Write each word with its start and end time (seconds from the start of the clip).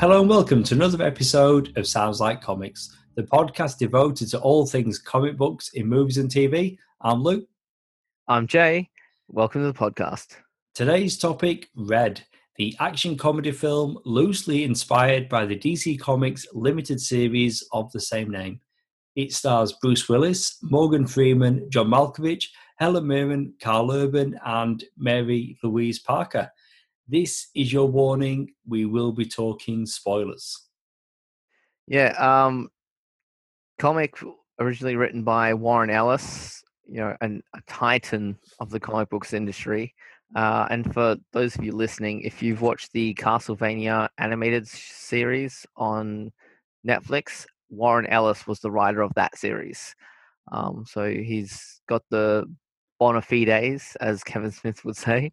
Hello 0.00 0.18
and 0.18 0.30
welcome 0.30 0.62
to 0.62 0.74
another 0.74 1.04
episode 1.04 1.76
of 1.76 1.86
Sounds 1.86 2.20
Like 2.20 2.40
Comics, 2.40 2.96
the 3.16 3.22
podcast 3.22 3.76
devoted 3.76 4.30
to 4.30 4.40
all 4.40 4.64
things 4.64 4.98
comic 4.98 5.36
books 5.36 5.68
in 5.74 5.86
movies 5.86 6.16
and 6.16 6.30
TV. 6.30 6.78
I'm 7.02 7.22
Luke. 7.22 7.44
I'm 8.26 8.46
Jay. 8.46 8.88
Welcome 9.28 9.60
to 9.60 9.70
the 9.70 9.78
podcast. 9.78 10.36
Today's 10.74 11.18
topic 11.18 11.68
Red, 11.76 12.22
the 12.56 12.74
action 12.80 13.14
comedy 13.14 13.52
film 13.52 13.98
loosely 14.06 14.64
inspired 14.64 15.28
by 15.28 15.44
the 15.44 15.58
DC 15.58 16.00
Comics 16.00 16.46
limited 16.54 16.98
series 16.98 17.62
of 17.74 17.92
the 17.92 18.00
same 18.00 18.30
name. 18.30 18.58
It 19.16 19.34
stars 19.34 19.74
Bruce 19.82 20.08
Willis, 20.08 20.56
Morgan 20.62 21.06
Freeman, 21.06 21.68
John 21.68 21.88
Malkovich, 21.88 22.46
Helen 22.78 23.06
Mirren, 23.06 23.52
Karl 23.60 23.92
Urban, 23.92 24.40
and 24.46 24.82
Mary 24.96 25.58
Louise 25.62 25.98
Parker. 25.98 26.50
This 27.10 27.48
is 27.56 27.72
your 27.72 27.88
warning. 27.88 28.52
We 28.68 28.84
will 28.84 29.10
be 29.10 29.24
talking 29.24 29.84
spoilers. 29.84 30.56
Yeah, 31.88 32.14
um, 32.18 32.68
comic 33.80 34.14
originally 34.60 34.94
written 34.94 35.24
by 35.24 35.54
Warren 35.54 35.90
Ellis, 35.90 36.62
you 36.86 37.00
know, 37.00 37.16
an, 37.20 37.42
a 37.52 37.60
titan 37.66 38.38
of 38.60 38.70
the 38.70 38.78
comic 38.78 39.08
books 39.08 39.32
industry. 39.32 39.92
Uh, 40.36 40.68
and 40.70 40.94
for 40.94 41.16
those 41.32 41.56
of 41.56 41.64
you 41.64 41.72
listening, 41.72 42.20
if 42.20 42.44
you've 42.44 42.62
watched 42.62 42.92
the 42.92 43.12
Castlevania 43.14 44.08
animated 44.18 44.68
series 44.68 45.66
on 45.76 46.30
Netflix, 46.86 47.44
Warren 47.70 48.06
Ellis 48.06 48.46
was 48.46 48.60
the 48.60 48.70
writer 48.70 49.02
of 49.02 49.12
that 49.14 49.36
series. 49.36 49.96
Um, 50.52 50.84
so 50.86 51.10
he's 51.10 51.80
got 51.88 52.04
the 52.08 52.44
bona 53.00 53.20
fides, 53.20 53.96
as 54.00 54.22
Kevin 54.22 54.52
Smith 54.52 54.84
would 54.84 54.96
say. 54.96 55.32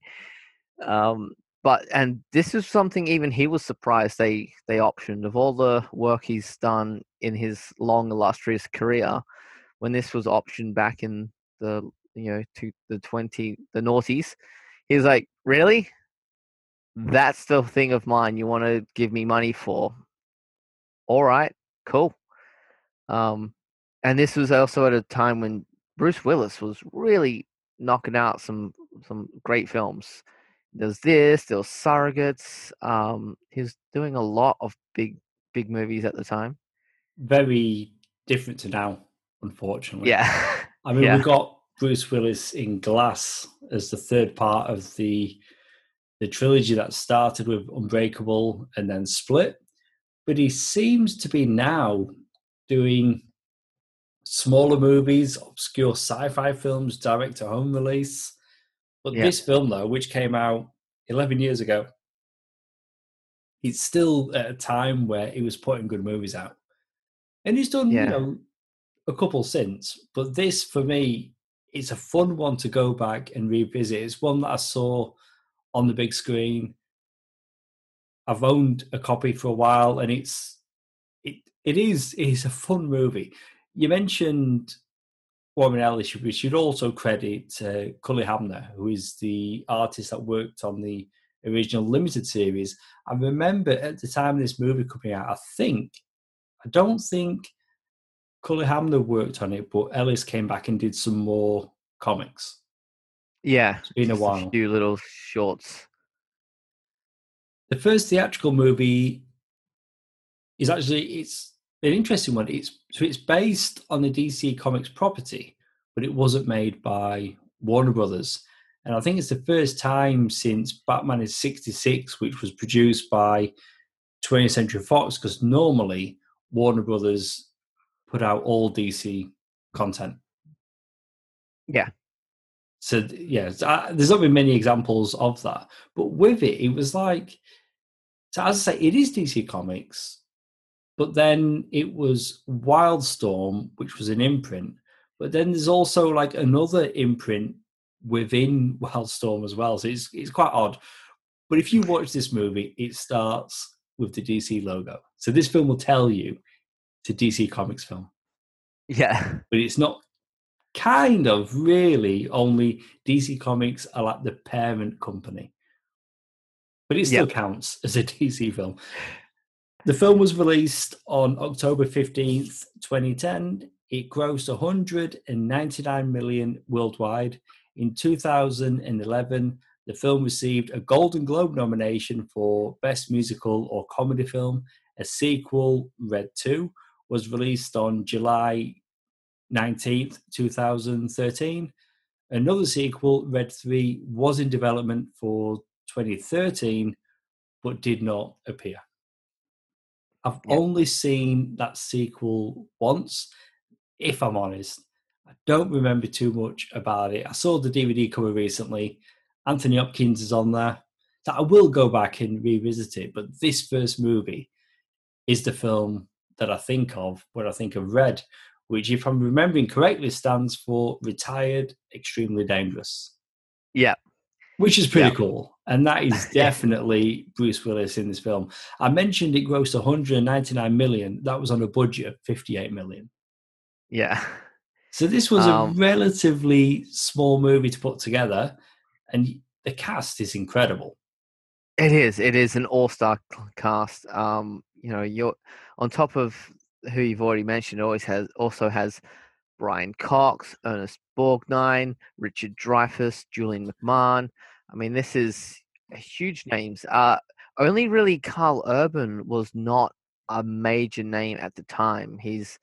Um, 0.84 1.34
but 1.68 1.86
and 1.94 2.22
this 2.32 2.56
is 2.56 2.66
something 2.66 3.08
even 3.10 3.30
he 3.30 3.46
was 3.46 3.62
surprised 3.62 4.18
they 4.18 4.54
they 4.70 4.78
optioned 4.78 5.26
of 5.26 5.36
all 5.36 5.52
the 5.52 5.84
work 5.92 6.24
he's 6.24 6.56
done 6.56 7.02
in 7.20 7.36
his 7.36 7.74
long 7.78 8.10
illustrious 8.10 8.66
career. 8.68 9.20
When 9.80 9.92
this 9.92 10.14
was 10.14 10.28
optioned 10.28 10.76
back 10.76 11.04
in 11.04 11.30
the 11.60 11.82
you 12.16 12.32
know 12.32 12.44
to 12.60 12.72
the 12.88 13.00
twenty 13.00 13.58
the 13.74 13.82
noughties, 13.82 14.34
he's 14.88 15.04
like, 15.04 15.28
really? 15.44 15.90
That's 16.96 17.44
the 17.44 17.62
thing 17.62 17.92
of 17.92 18.08
mine 18.08 18.38
you 18.38 18.48
want 18.48 18.64
to 18.64 18.86
give 18.96 19.12
me 19.12 19.26
money 19.26 19.52
for? 19.52 19.94
All 21.06 21.26
right, 21.26 21.54
cool. 21.86 22.16
Um, 23.10 23.54
and 24.04 24.18
this 24.18 24.38
was 24.38 24.54
also 24.54 24.88
at 24.88 24.94
a 24.94 25.02
time 25.02 25.42
when 25.42 25.66
Bruce 25.98 26.24
Willis 26.24 26.62
was 26.62 26.82
really 26.94 27.46
knocking 27.78 28.16
out 28.16 28.40
some 28.40 28.74
some 29.06 29.28
great 29.44 29.68
films. 29.68 30.24
There's 30.78 31.00
this, 31.00 31.46
there 31.46 31.58
was 31.58 31.68
Surrogates. 31.68 32.72
Um, 32.82 33.36
he 33.50 33.62
was 33.62 33.76
doing 33.94 34.16
a 34.16 34.22
lot 34.22 34.58
of 34.62 34.76
big 34.94 35.18
big 35.54 35.70
movies 35.70 36.06
at 36.06 36.16
the 36.16 36.24
time. 36.24 36.58
Very 37.18 37.94
different 38.28 38.60
to 38.60 38.70
now, 38.70 39.00
unfortunately. 39.42 40.10
Yeah. 40.10 40.28
I 40.86 40.94
mean, 40.94 41.04
Yeah. 41.04 41.18
we 41.18 41.24
got 41.24 41.58
Bruce 41.80 42.10
Willis 42.12 42.54
in 42.54 42.80
Glass 42.80 43.48
as 43.72 43.90
the 43.90 43.98
third 43.98 44.36
part 44.36 44.70
of 44.70 44.96
the 44.96 45.40
the 46.20 46.28
trilogy 46.28 46.74
that 46.74 46.94
started 46.94 47.48
with 47.48 47.68
Unbreakable 47.70 48.68
and 48.76 48.90
then 48.90 49.06
Split, 49.06 49.56
but 50.26 50.38
he 50.38 50.50
seems 50.50 51.16
to 51.18 51.30
be 51.30 51.46
now 51.46 52.08
doing 52.68 53.22
smaller 54.24 54.80
movies, 54.80 55.38
obscure 55.38 55.92
sci-fi 55.92 56.54
films, 56.54 56.98
direct 56.98 57.38
to 57.38 57.48
home 57.48 57.72
release. 57.74 58.34
But 59.04 59.14
Yeah. 59.14 59.24
this 59.24 59.40
film, 59.40 59.70
though, 59.70 59.88
which 59.88 60.10
came 60.10 60.36
out 60.36 60.72
11 61.08 61.40
years 61.40 61.62
ago, 61.62 61.88
it's 63.64 63.82
still 63.82 64.36
at 64.36 64.50
a 64.52 64.54
time 64.54 65.08
where 65.08 65.30
he 65.32 65.42
was 65.42 65.58
putting 65.58 65.88
good 65.88 66.04
movies 66.04 66.36
out. 66.36 66.58
And 67.46 67.58
he's 67.58 67.70
done, 67.70 67.92
Yeah. 67.92 68.04
you 68.04 68.10
know, 68.10 68.40
a 69.08 69.14
couple 69.14 69.44
since. 69.44 70.00
But 70.14 70.36
this, 70.36 70.64
for 70.64 70.84
me, 70.84 71.34
it's 71.74 71.92
a 71.92 71.96
fun 71.96 72.38
one 72.38 72.58
to 72.58 72.70
go 72.70 72.94
back 72.94 73.36
and 73.36 73.50
revisit. 73.50 74.02
It's 74.02 74.22
one 74.22 74.42
that 74.42 74.52
I 74.52 74.56
saw 74.58 75.14
on 75.74 75.88
the 75.88 75.94
big 75.94 76.14
screen. 76.14 76.76
I've 78.26 78.44
owned 78.44 78.84
a 78.92 79.00
copy 79.00 79.32
for 79.34 79.48
a 79.50 79.54
while, 79.54 80.00
and 80.00 80.12
it's 80.12 80.60
it 81.24 81.36
it 81.64 81.78
is 81.78 82.14
it's 82.18 82.46
a 82.46 82.50
fun 82.50 82.86
movie. 82.88 83.34
You 83.74 83.88
mentioned 83.90 84.76
Warren 85.58 85.80
Ellis. 85.80 86.16
We 86.16 86.32
should 86.32 86.54
also 86.54 86.92
credit 86.92 87.60
uh, 87.64 87.98
Cully 88.04 88.24
Hamner, 88.24 88.70
who 88.76 88.90
is 88.90 89.16
the 89.16 89.66
artist 89.68 90.12
that 90.12 90.22
worked 90.22 90.64
on 90.64 90.82
the 90.82 91.08
original 91.48 91.84
limited 91.84 92.28
series. 92.28 92.78
I 93.08 93.16
remember 93.16 93.72
at 93.72 94.00
the 94.00 94.08
time 94.08 94.36
of 94.36 94.42
this 94.42 94.60
movie 94.60 94.84
coming 94.84 95.14
out, 95.14 95.32
I 95.32 95.36
think 95.58 95.92
I 96.64 96.70
don't 96.70 97.00
think 97.00 97.50
Cully 98.44 98.68
Hamner 98.68 99.00
worked 99.00 99.42
on 99.42 99.52
it, 99.52 99.72
but 99.72 99.88
Ellis 99.94 100.24
came 100.24 100.46
back 100.46 100.68
and 100.68 100.80
did 100.80 100.94
some 100.94 101.18
more 101.18 101.72
comics. 102.00 102.62
Yeah. 103.42 103.80
It's 103.80 103.92
been 103.94 104.12
a 104.12 104.16
while. 104.16 104.52
few 104.52 104.72
little 104.72 104.98
shorts. 104.98 105.88
The 107.72 107.78
first 107.78 108.10
theatrical 108.10 108.52
movie 108.52 109.24
is 110.60 110.70
actually 110.70 111.02
it's 111.20 111.57
an 111.84 111.94
interesting 111.94 112.34
one. 112.34 112.48
It's 112.48 112.80
so 112.92 113.06
it's 113.06 113.18
based 113.18 113.82
on 113.90 114.02
the 114.02 114.12
DC 114.12 114.58
Comics 114.58 114.90
property, 114.90 115.56
but 115.96 116.04
it 116.04 116.14
wasn't 116.14 116.48
made 116.48 116.82
by 116.82 117.36
Warner 117.62 117.92
Brothers. 117.92 118.44
And 118.86 118.96
I 118.96 119.02
think 119.02 119.18
it's 119.18 119.30
the 119.30 119.44
first 119.46 119.80
time 119.80 120.30
since 120.30 120.82
Batman 120.88 121.22
is 121.22 121.36
66, 121.36 122.22
which 122.22 122.42
was 122.42 122.52
produced 122.52 123.10
by 123.10 123.52
20th 124.26 124.52
Century 124.52 124.82
Fox, 124.82 125.18
because 125.18 125.44
normally 125.44 126.18
Warner 126.52 126.82
Brothers 126.82 127.50
put 128.08 128.24
out 128.24 128.44
all 128.44 128.74
DC 128.74 129.30
content. 129.74 130.16
Yeah. 131.68 131.90
So 132.80 133.06
yeah, 133.12 133.50
so, 133.50 133.68
uh, 133.68 133.92
there's 133.92 134.10
not 134.10 134.22
been 134.22 134.34
many 134.34 134.56
examples 134.56 135.14
of 135.16 135.42
that, 135.42 135.68
but 135.96 136.06
with 136.06 136.44
it, 136.44 136.62
it 136.64 136.70
was 136.70 136.96
like, 136.96 137.38
so 138.32 138.44
as 138.44 138.68
I 138.68 138.72
say, 138.72 138.80
it 138.80 138.96
is 138.96 139.14
DC 139.14 139.48
Comics, 139.48 140.22
but 140.98 141.14
then 141.14 141.66
it 141.72 141.94
was 141.94 142.44
Wildstorm, 142.50 143.70
which 143.78 143.98
was 143.98 144.10
an 144.10 144.20
imprint, 144.22 144.74
but 145.20 145.32
then 145.32 145.52
there's 145.52 145.68
also 145.68 146.10
like 146.10 146.34
another 146.34 146.90
imprint 146.96 147.56
within 148.06 148.78
Wildstorm 148.80 149.44
as 149.46 149.56
well. 149.56 149.78
So 149.78 149.88
it's 149.88 150.10
it's 150.14 150.30
quite 150.32 150.52
odd. 150.54 150.78
But 151.50 151.60
if 151.60 151.72
you 151.72 151.82
watch 151.82 152.12
this 152.12 152.34
movie, 152.34 152.76
it 152.78 152.96
starts 152.96 153.76
with 153.98 154.14
the 154.14 154.22
DC 154.22 154.64
logo. 154.64 155.00
So 155.18 155.32
this 155.32 155.48
film 155.48 155.68
will 155.68 155.78
tell 155.78 156.10
you 156.12 156.38
it's 157.04 157.10
a 157.10 157.14
DC 157.26 157.50
Comics 157.50 157.84
film 157.84 158.10
Yeah. 158.90 159.40
but 159.50 159.60
it's 159.60 159.78
not 159.78 160.02
kind 160.74 161.26
of 161.28 161.56
really 161.56 162.28
only 162.30 162.82
DC 163.08 163.40
Comics 163.40 163.86
are 163.94 164.04
like 164.04 164.24
the 164.24 164.34
parent 164.34 165.00
company. 165.00 165.54
But 166.90 166.98
it 166.98 167.08
still 167.08 167.26
Yep. 167.26 167.30
counts 167.34 167.80
as 167.84 167.98
a 167.98 168.04
DC 168.12 168.54
film. 168.54 168.78
The 169.88 169.94
film 169.94 170.20
was 170.20 170.36
released 170.36 170.96
on 171.06 171.40
October 171.40 171.86
15th, 171.86 172.66
2010. 172.82 173.70
It 173.90 174.10
grossed 174.10 174.50
199 174.50 176.12
million 176.12 176.62
worldwide. 176.68 177.40
In 177.78 177.96
2011, 177.96 179.58
the 179.86 179.94
film 179.94 180.26
received 180.26 180.72
a 180.72 180.82
Golden 180.82 181.24
Globe 181.24 181.56
nomination 181.56 182.28
for 182.34 182.76
Best 182.82 183.10
Musical 183.10 183.70
or 183.72 183.86
Comedy 183.90 184.26
Film. 184.26 184.62
A 185.00 185.06
sequel, 185.06 185.90
Red 186.02 186.32
2, 186.36 186.70
was 187.08 187.32
released 187.32 187.78
on 187.78 188.04
July 188.04 188.76
19th, 189.56 190.20
2013. 190.34 191.72
Another 192.32 192.66
sequel, 192.66 193.26
Red 193.28 193.54
3, 193.54 194.02
was 194.06 194.42
in 194.42 194.50
development 194.50 195.08
for 195.18 195.60
2013, 195.96 196.94
but 197.64 197.80
did 197.80 198.04
not 198.04 198.36
appear. 198.48 198.76
I've 200.28 200.42
Yep. 200.48 200.58
only 200.60 200.86
seen 200.86 201.56
that 201.56 201.78
sequel 201.78 202.68
once, 202.80 203.34
if 204.00 204.22
I'm 204.22 204.38
honest. 204.38 204.82
I 205.28 205.32
don't 205.46 205.72
remember 205.72 206.08
too 206.08 206.32
much 206.34 206.70
about 206.74 207.14
it. 207.14 207.26
I 207.28 207.32
saw 207.32 207.58
the 207.60 207.70
DVD 207.70 208.12
cover 208.12 208.32
recently. 208.32 209.00
Anthony 209.46 209.78
Hopkins 209.78 210.22
is 210.22 210.34
on 210.34 210.52
there. 210.52 210.84
That 211.26 211.36
I 211.36 211.42
will 211.42 211.70
go 211.70 211.90
back 211.90 212.22
and 212.22 212.44
revisit 212.44 212.98
it, 212.98 213.14
but 213.14 213.40
this 213.42 213.68
first 213.68 214.00
movie 214.00 214.50
is 215.28 215.44
the 215.44 215.52
film 215.52 216.08
that 216.38 216.50
I 216.52 216.58
think 216.58 216.96
of 216.96 217.26
when 217.34 217.48
I 217.48 217.52
think 217.52 217.76
of 217.76 217.92
Red, 217.94 218.22
which, 218.68 218.92
if 218.92 219.06
I'm 219.06 219.20
remembering 219.20 219.68
correctly, 219.68 220.10
stands 220.10 220.56
for 220.56 220.98
Retired 221.02 221.74
Extremely 221.94 222.46
Dangerous, 222.46 223.16
Yeah. 223.74 223.96
Which 224.58 224.78
is 224.78 224.88
pretty 224.88 225.10
Yeah. 225.10 225.16
cool. 225.16 225.58
And 225.68 225.86
that 225.88 226.04
is 226.04 226.28
definitely 226.34 227.28
Bruce 227.36 227.64
Willis 227.66 227.98
in 227.98 228.08
this 228.08 228.20
film. 228.20 228.50
I 228.80 228.90
mentioned 228.90 229.36
it 229.36 229.46
grossed 229.48 229.76
199 229.76 230.76
million. 230.78 231.20
That 231.24 231.40
was 231.40 231.52
on 231.52 231.62
a 231.62 231.68
budget 231.68 232.08
of 232.08 232.16
58 232.26 232.72
million. 232.74 233.10
Yeah. 233.90 234.24
So 234.92 235.08
this 235.08 235.30
was 235.30 235.46
Um, 235.46 235.72
a 235.72 235.74
relatively 235.74 236.86
small 236.90 237.40
movie 237.40 237.70
to 237.70 237.80
put 237.80 238.00
together, 238.00 238.58
and 239.14 239.28
the 239.64 239.72
cast 239.72 240.20
is 240.22 240.34
incredible. 240.36 240.98
It 241.78 241.92
is. 241.92 242.18
It 242.20 242.36
is 242.36 242.56
an 242.56 242.66
all-star 242.66 243.20
cast. 243.56 244.08
Um, 244.08 244.64
you 244.82 244.90
know, 244.90 245.04
you're 245.04 245.36
on 245.78 245.90
top 245.92 246.16
of 246.16 246.36
who 246.94 247.02
you've 247.02 247.22
already 247.22 247.44
mentioned. 247.44 247.82
Always 247.82 248.04
has 248.06 248.28
also 248.38 248.70
has 248.70 249.00
Brian 249.58 249.94
Cox, 249.94 250.56
Ernest 250.66 251.00
Borgnine, 251.18 251.96
Richard 252.18 252.56
Dreyfuss, 252.56 253.26
Julian 253.32 253.72
McMahon. 253.72 254.30
I 254.72 254.76
mean, 254.76 254.94
this 254.94 255.16
is 255.16 255.60
huge 255.92 256.46
names. 256.46 256.86
Uh, 256.90 257.18
only 257.58 257.88
really 257.88 258.20
Karl 258.20 258.64
Urban 258.68 259.28
was 259.28 259.50
not 259.54 259.94
a 260.30 260.44
major 260.44 261.04
name 261.04 261.38
at 261.40 261.56
the 261.56 261.64
time. 261.64 262.18
He's 262.20 262.60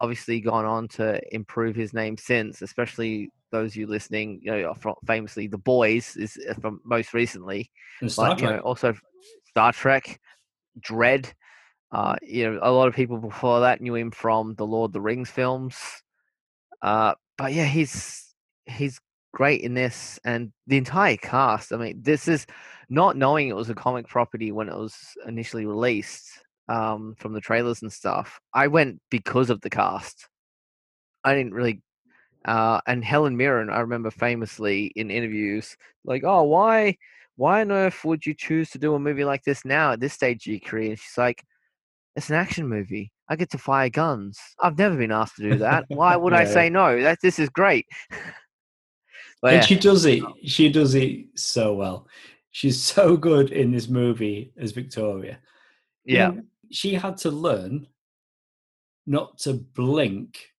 obviously 0.00 0.40
gone 0.40 0.64
on 0.64 0.88
to 0.88 1.20
improve 1.34 1.76
his 1.76 1.92
name 1.92 2.16
since, 2.16 2.62
especially 2.62 3.30
those 3.50 3.72
of 3.72 3.76
you 3.76 3.86
listening, 3.86 4.40
you 4.42 4.50
know, 4.50 4.74
famously 5.06 5.46
The 5.46 5.58
Boys 5.58 6.16
is 6.16 6.38
uh, 6.48 6.54
from 6.54 6.80
most 6.84 7.14
recently, 7.14 7.70
and 8.00 8.10
Star 8.10 8.30
but, 8.30 8.38
Trek. 8.38 8.50
You 8.50 8.56
know, 8.56 8.62
also 8.62 8.94
Star 9.48 9.72
Trek, 9.72 10.20
Dredd. 10.80 11.32
Uh, 11.92 12.16
you 12.22 12.50
know, 12.50 12.58
a 12.62 12.72
lot 12.72 12.88
of 12.88 12.94
people 12.94 13.18
before 13.18 13.60
that 13.60 13.80
knew 13.80 13.94
him 13.94 14.10
from 14.10 14.54
the 14.56 14.66
Lord 14.66 14.88
of 14.88 14.92
the 14.94 15.00
Rings 15.00 15.30
films. 15.30 15.76
Uh, 16.84 17.14
but 17.38 17.54
yeah, 17.54 17.64
he's 17.64 18.34
he's 18.66 19.00
great 19.32 19.62
in 19.62 19.74
this, 19.74 20.20
and 20.24 20.52
the 20.66 20.76
entire 20.76 21.16
cast. 21.16 21.72
I 21.72 21.76
mean, 21.78 22.02
this 22.02 22.28
is 22.28 22.46
not 22.90 23.16
knowing 23.16 23.48
it 23.48 23.56
was 23.56 23.70
a 23.70 23.74
comic 23.74 24.06
property 24.06 24.52
when 24.52 24.68
it 24.68 24.76
was 24.76 24.94
initially 25.26 25.64
released 25.66 26.26
um, 26.68 27.14
from 27.18 27.32
the 27.32 27.40
trailers 27.40 27.80
and 27.82 27.92
stuff. 27.92 28.38
I 28.52 28.68
went 28.68 29.00
because 29.10 29.48
of 29.50 29.62
the 29.62 29.70
cast. 29.70 30.28
I 31.24 31.34
didn't 31.34 31.54
really. 31.54 31.82
Uh, 32.44 32.80
and 32.86 33.02
Helen 33.04 33.38
Mirren, 33.38 33.70
I 33.70 33.80
remember 33.80 34.10
famously 34.10 34.92
in 34.96 35.10
interviews, 35.10 35.76
like, 36.04 36.22
"Oh, 36.24 36.42
why, 36.44 36.98
why 37.36 37.62
on 37.62 37.72
earth 37.72 38.04
would 38.04 38.26
you 38.26 38.34
choose 38.34 38.70
to 38.70 38.78
do 38.78 38.94
a 38.94 39.00
movie 39.00 39.24
like 39.24 39.44
this 39.44 39.64
now 39.64 39.92
at 39.92 40.00
this 40.00 40.12
stage 40.12 40.46
of 40.46 40.52
your 40.52 40.60
career?" 40.60 40.90
And 40.90 40.98
she's 40.98 41.18
like, 41.18 41.42
"It's 42.16 42.30
an 42.30 42.36
action 42.36 42.68
movie. 42.68 43.13
I 43.28 43.36
get 43.36 43.50
to 43.50 43.58
fire 43.58 43.88
guns. 43.88 44.38
I've 44.60 44.78
never 44.78 44.96
been 44.96 45.12
asked 45.12 45.36
to 45.36 45.50
do 45.50 45.58
that. 45.58 45.84
Why 45.88 46.16
would 46.16 46.32
yeah. 46.32 46.40
I 46.40 46.44
say 46.44 46.70
no? 46.70 47.00
That 47.00 47.18
this 47.22 47.38
is 47.38 47.48
great." 47.48 47.86
but, 49.42 49.54
and 49.54 49.62
yeah. 49.62 49.66
she 49.66 49.76
does 49.76 50.04
it. 50.04 50.22
She 50.44 50.70
does 50.70 50.94
it 50.94 51.26
so 51.36 51.74
well. 51.74 52.08
She's 52.50 52.82
so 52.82 53.16
good 53.16 53.50
in 53.50 53.72
this 53.72 53.88
movie 53.88 54.52
as 54.56 54.72
Victoria. 54.72 55.38
Yeah. 56.04 56.28
Know, 56.28 56.42
she 56.70 56.94
had 56.94 57.16
to 57.18 57.30
learn 57.30 57.86
not 59.06 59.38
to 59.38 59.54
blink 59.54 60.50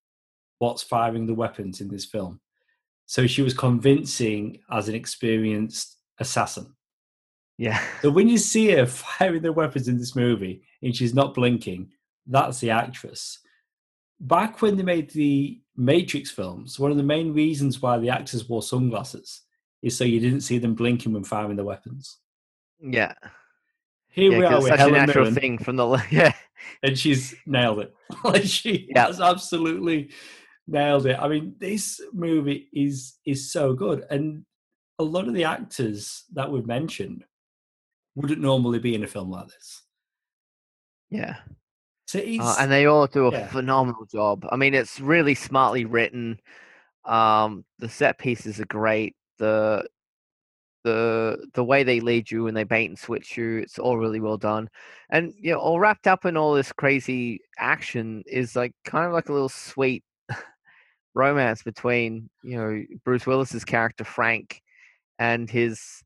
what's 0.60 0.84
firing 0.84 1.26
the 1.26 1.34
weapons 1.34 1.82
in 1.82 1.90
this 1.90 2.06
film. 2.06 2.40
So 3.06 3.28
she 3.28 3.42
was 3.42 3.54
convincing 3.54 4.60
as 4.72 4.90
an 4.90 4.96
experienced 4.96 5.98
assassin. 6.20 6.74
Yeah. 7.58 7.82
So 8.02 8.10
when 8.10 8.28
you 8.28 8.38
see 8.38 8.72
her 8.72 8.86
firing 8.86 9.42
the 9.42 9.54
weapons 9.54 9.88
in 9.88 9.98
this 9.98 10.16
movie 10.16 10.64
and 10.82 10.96
she's 10.96 11.14
not 11.14 11.34
blinking, 11.34 11.92
that's 12.28 12.60
the 12.60 12.72
actress. 12.72 13.40
Back 14.20 14.62
when 14.62 14.78
they 14.78 14.84
made 14.84 15.10
the 15.12 15.62
Matrix 15.76 16.32
films, 16.32 16.80
one 16.80 16.92
of 16.92 16.98
the 16.98 17.04
main 17.04 17.34
reasons 17.34 17.82
why 17.82 17.98
the 17.98 18.10
actors 18.10 18.48
wore 18.48 18.62
sunglasses 18.64 19.42
is 19.82 19.98
so 19.98 20.04
you 20.04 20.20
didn't 20.20 20.42
see 20.42 20.58
them 20.58 20.74
blinking 20.74 21.14
when 21.14 21.24
firing 21.24 21.58
the 21.58 21.64
weapons. 21.64 22.18
Yeah. 22.80 23.14
Here 24.10 24.32
yeah, 24.32 24.40
we 24.40 24.46
are 24.46 24.62
with 24.62 24.68
such 24.70 24.80
Helen 24.80 24.96
a 24.96 25.06
natural 25.06 25.26
Mirren, 25.26 25.36
thing 25.36 25.58
from 25.58 25.76
the 25.76 26.02
yeah, 26.12 26.32
and 26.82 26.98
she's 26.98 27.36
nailed 27.46 27.80
it. 27.80 27.94
like 28.24 28.44
she 28.44 28.88
Yeah. 28.90 29.08
has 29.08 29.20
absolutely 29.20 30.12
nailed 30.68 31.06
it. 31.06 31.18
I 31.20 31.28
mean, 31.28 31.56
this 31.60 32.00
movie 32.14 32.70
is 32.74 33.18
is 33.26 33.52
so 33.52 33.74
good, 33.74 34.06
and 34.10 34.46
a 34.98 35.04
lot 35.04 35.28
of 35.28 35.34
the 35.34 35.44
actors 35.44 36.24
that 36.34 36.50
we've 36.50 36.66
mentioned 36.66 37.26
wouldn't 38.16 38.40
normally 38.40 38.80
be 38.80 38.96
in 38.96 39.04
a 39.04 39.08
film 39.08 39.30
like 39.30 39.48
this. 39.50 39.82
yeah. 41.10 41.36
He's, 42.24 42.42
Uh, 42.42 42.56
and 42.60 42.72
they 42.72 42.86
all 42.86 43.08
do 43.08 43.28
a 43.28 43.32
yeah. 43.32 43.48
phenomenal 43.48 44.06
job. 44.06 44.46
I 44.52 44.56
mean, 44.56 44.74
it's 44.74 45.00
really 45.00 45.36
smartly 45.36 45.86
written. 45.86 46.40
Um, 47.06 47.66
the 47.80 47.90
set 47.90 48.18
pieces 48.18 48.60
are 48.60 48.66
great. 48.66 49.16
The 49.38 49.88
the 50.84 51.48
the 51.54 51.64
way 51.64 51.84
they 51.84 52.00
lead 52.00 52.30
you 52.30 52.48
and 52.48 52.56
they 52.56 52.64
bait 52.64 52.86
and 52.86 52.98
switch 52.98 53.38
you, 53.38 53.58
it's 53.58 53.80
all 53.80 53.98
really 53.98 54.20
well 54.20 54.38
done. 54.38 54.70
And 55.10 55.34
you 55.38 55.52
know, 55.54 55.60
all 55.60 55.80
wrapped 55.80 56.08
up 56.08 56.26
in 56.26 56.38
all 56.38 56.54
this 56.54 56.72
crazy 56.72 57.42
action 57.58 58.24
is 58.28 58.56
like 58.56 58.74
kind 58.86 59.06
of 59.06 59.12
like 59.14 59.30
a 59.30 59.34
little 59.34 59.50
sweet 59.50 60.04
romance 61.16 61.64
between 61.64 62.30
you 62.44 62.58
know 62.58 62.84
Bruce 63.04 63.26
Willis's 63.26 63.66
character 63.66 64.04
Frank 64.04 64.62
and 65.20 65.50
his 65.50 66.04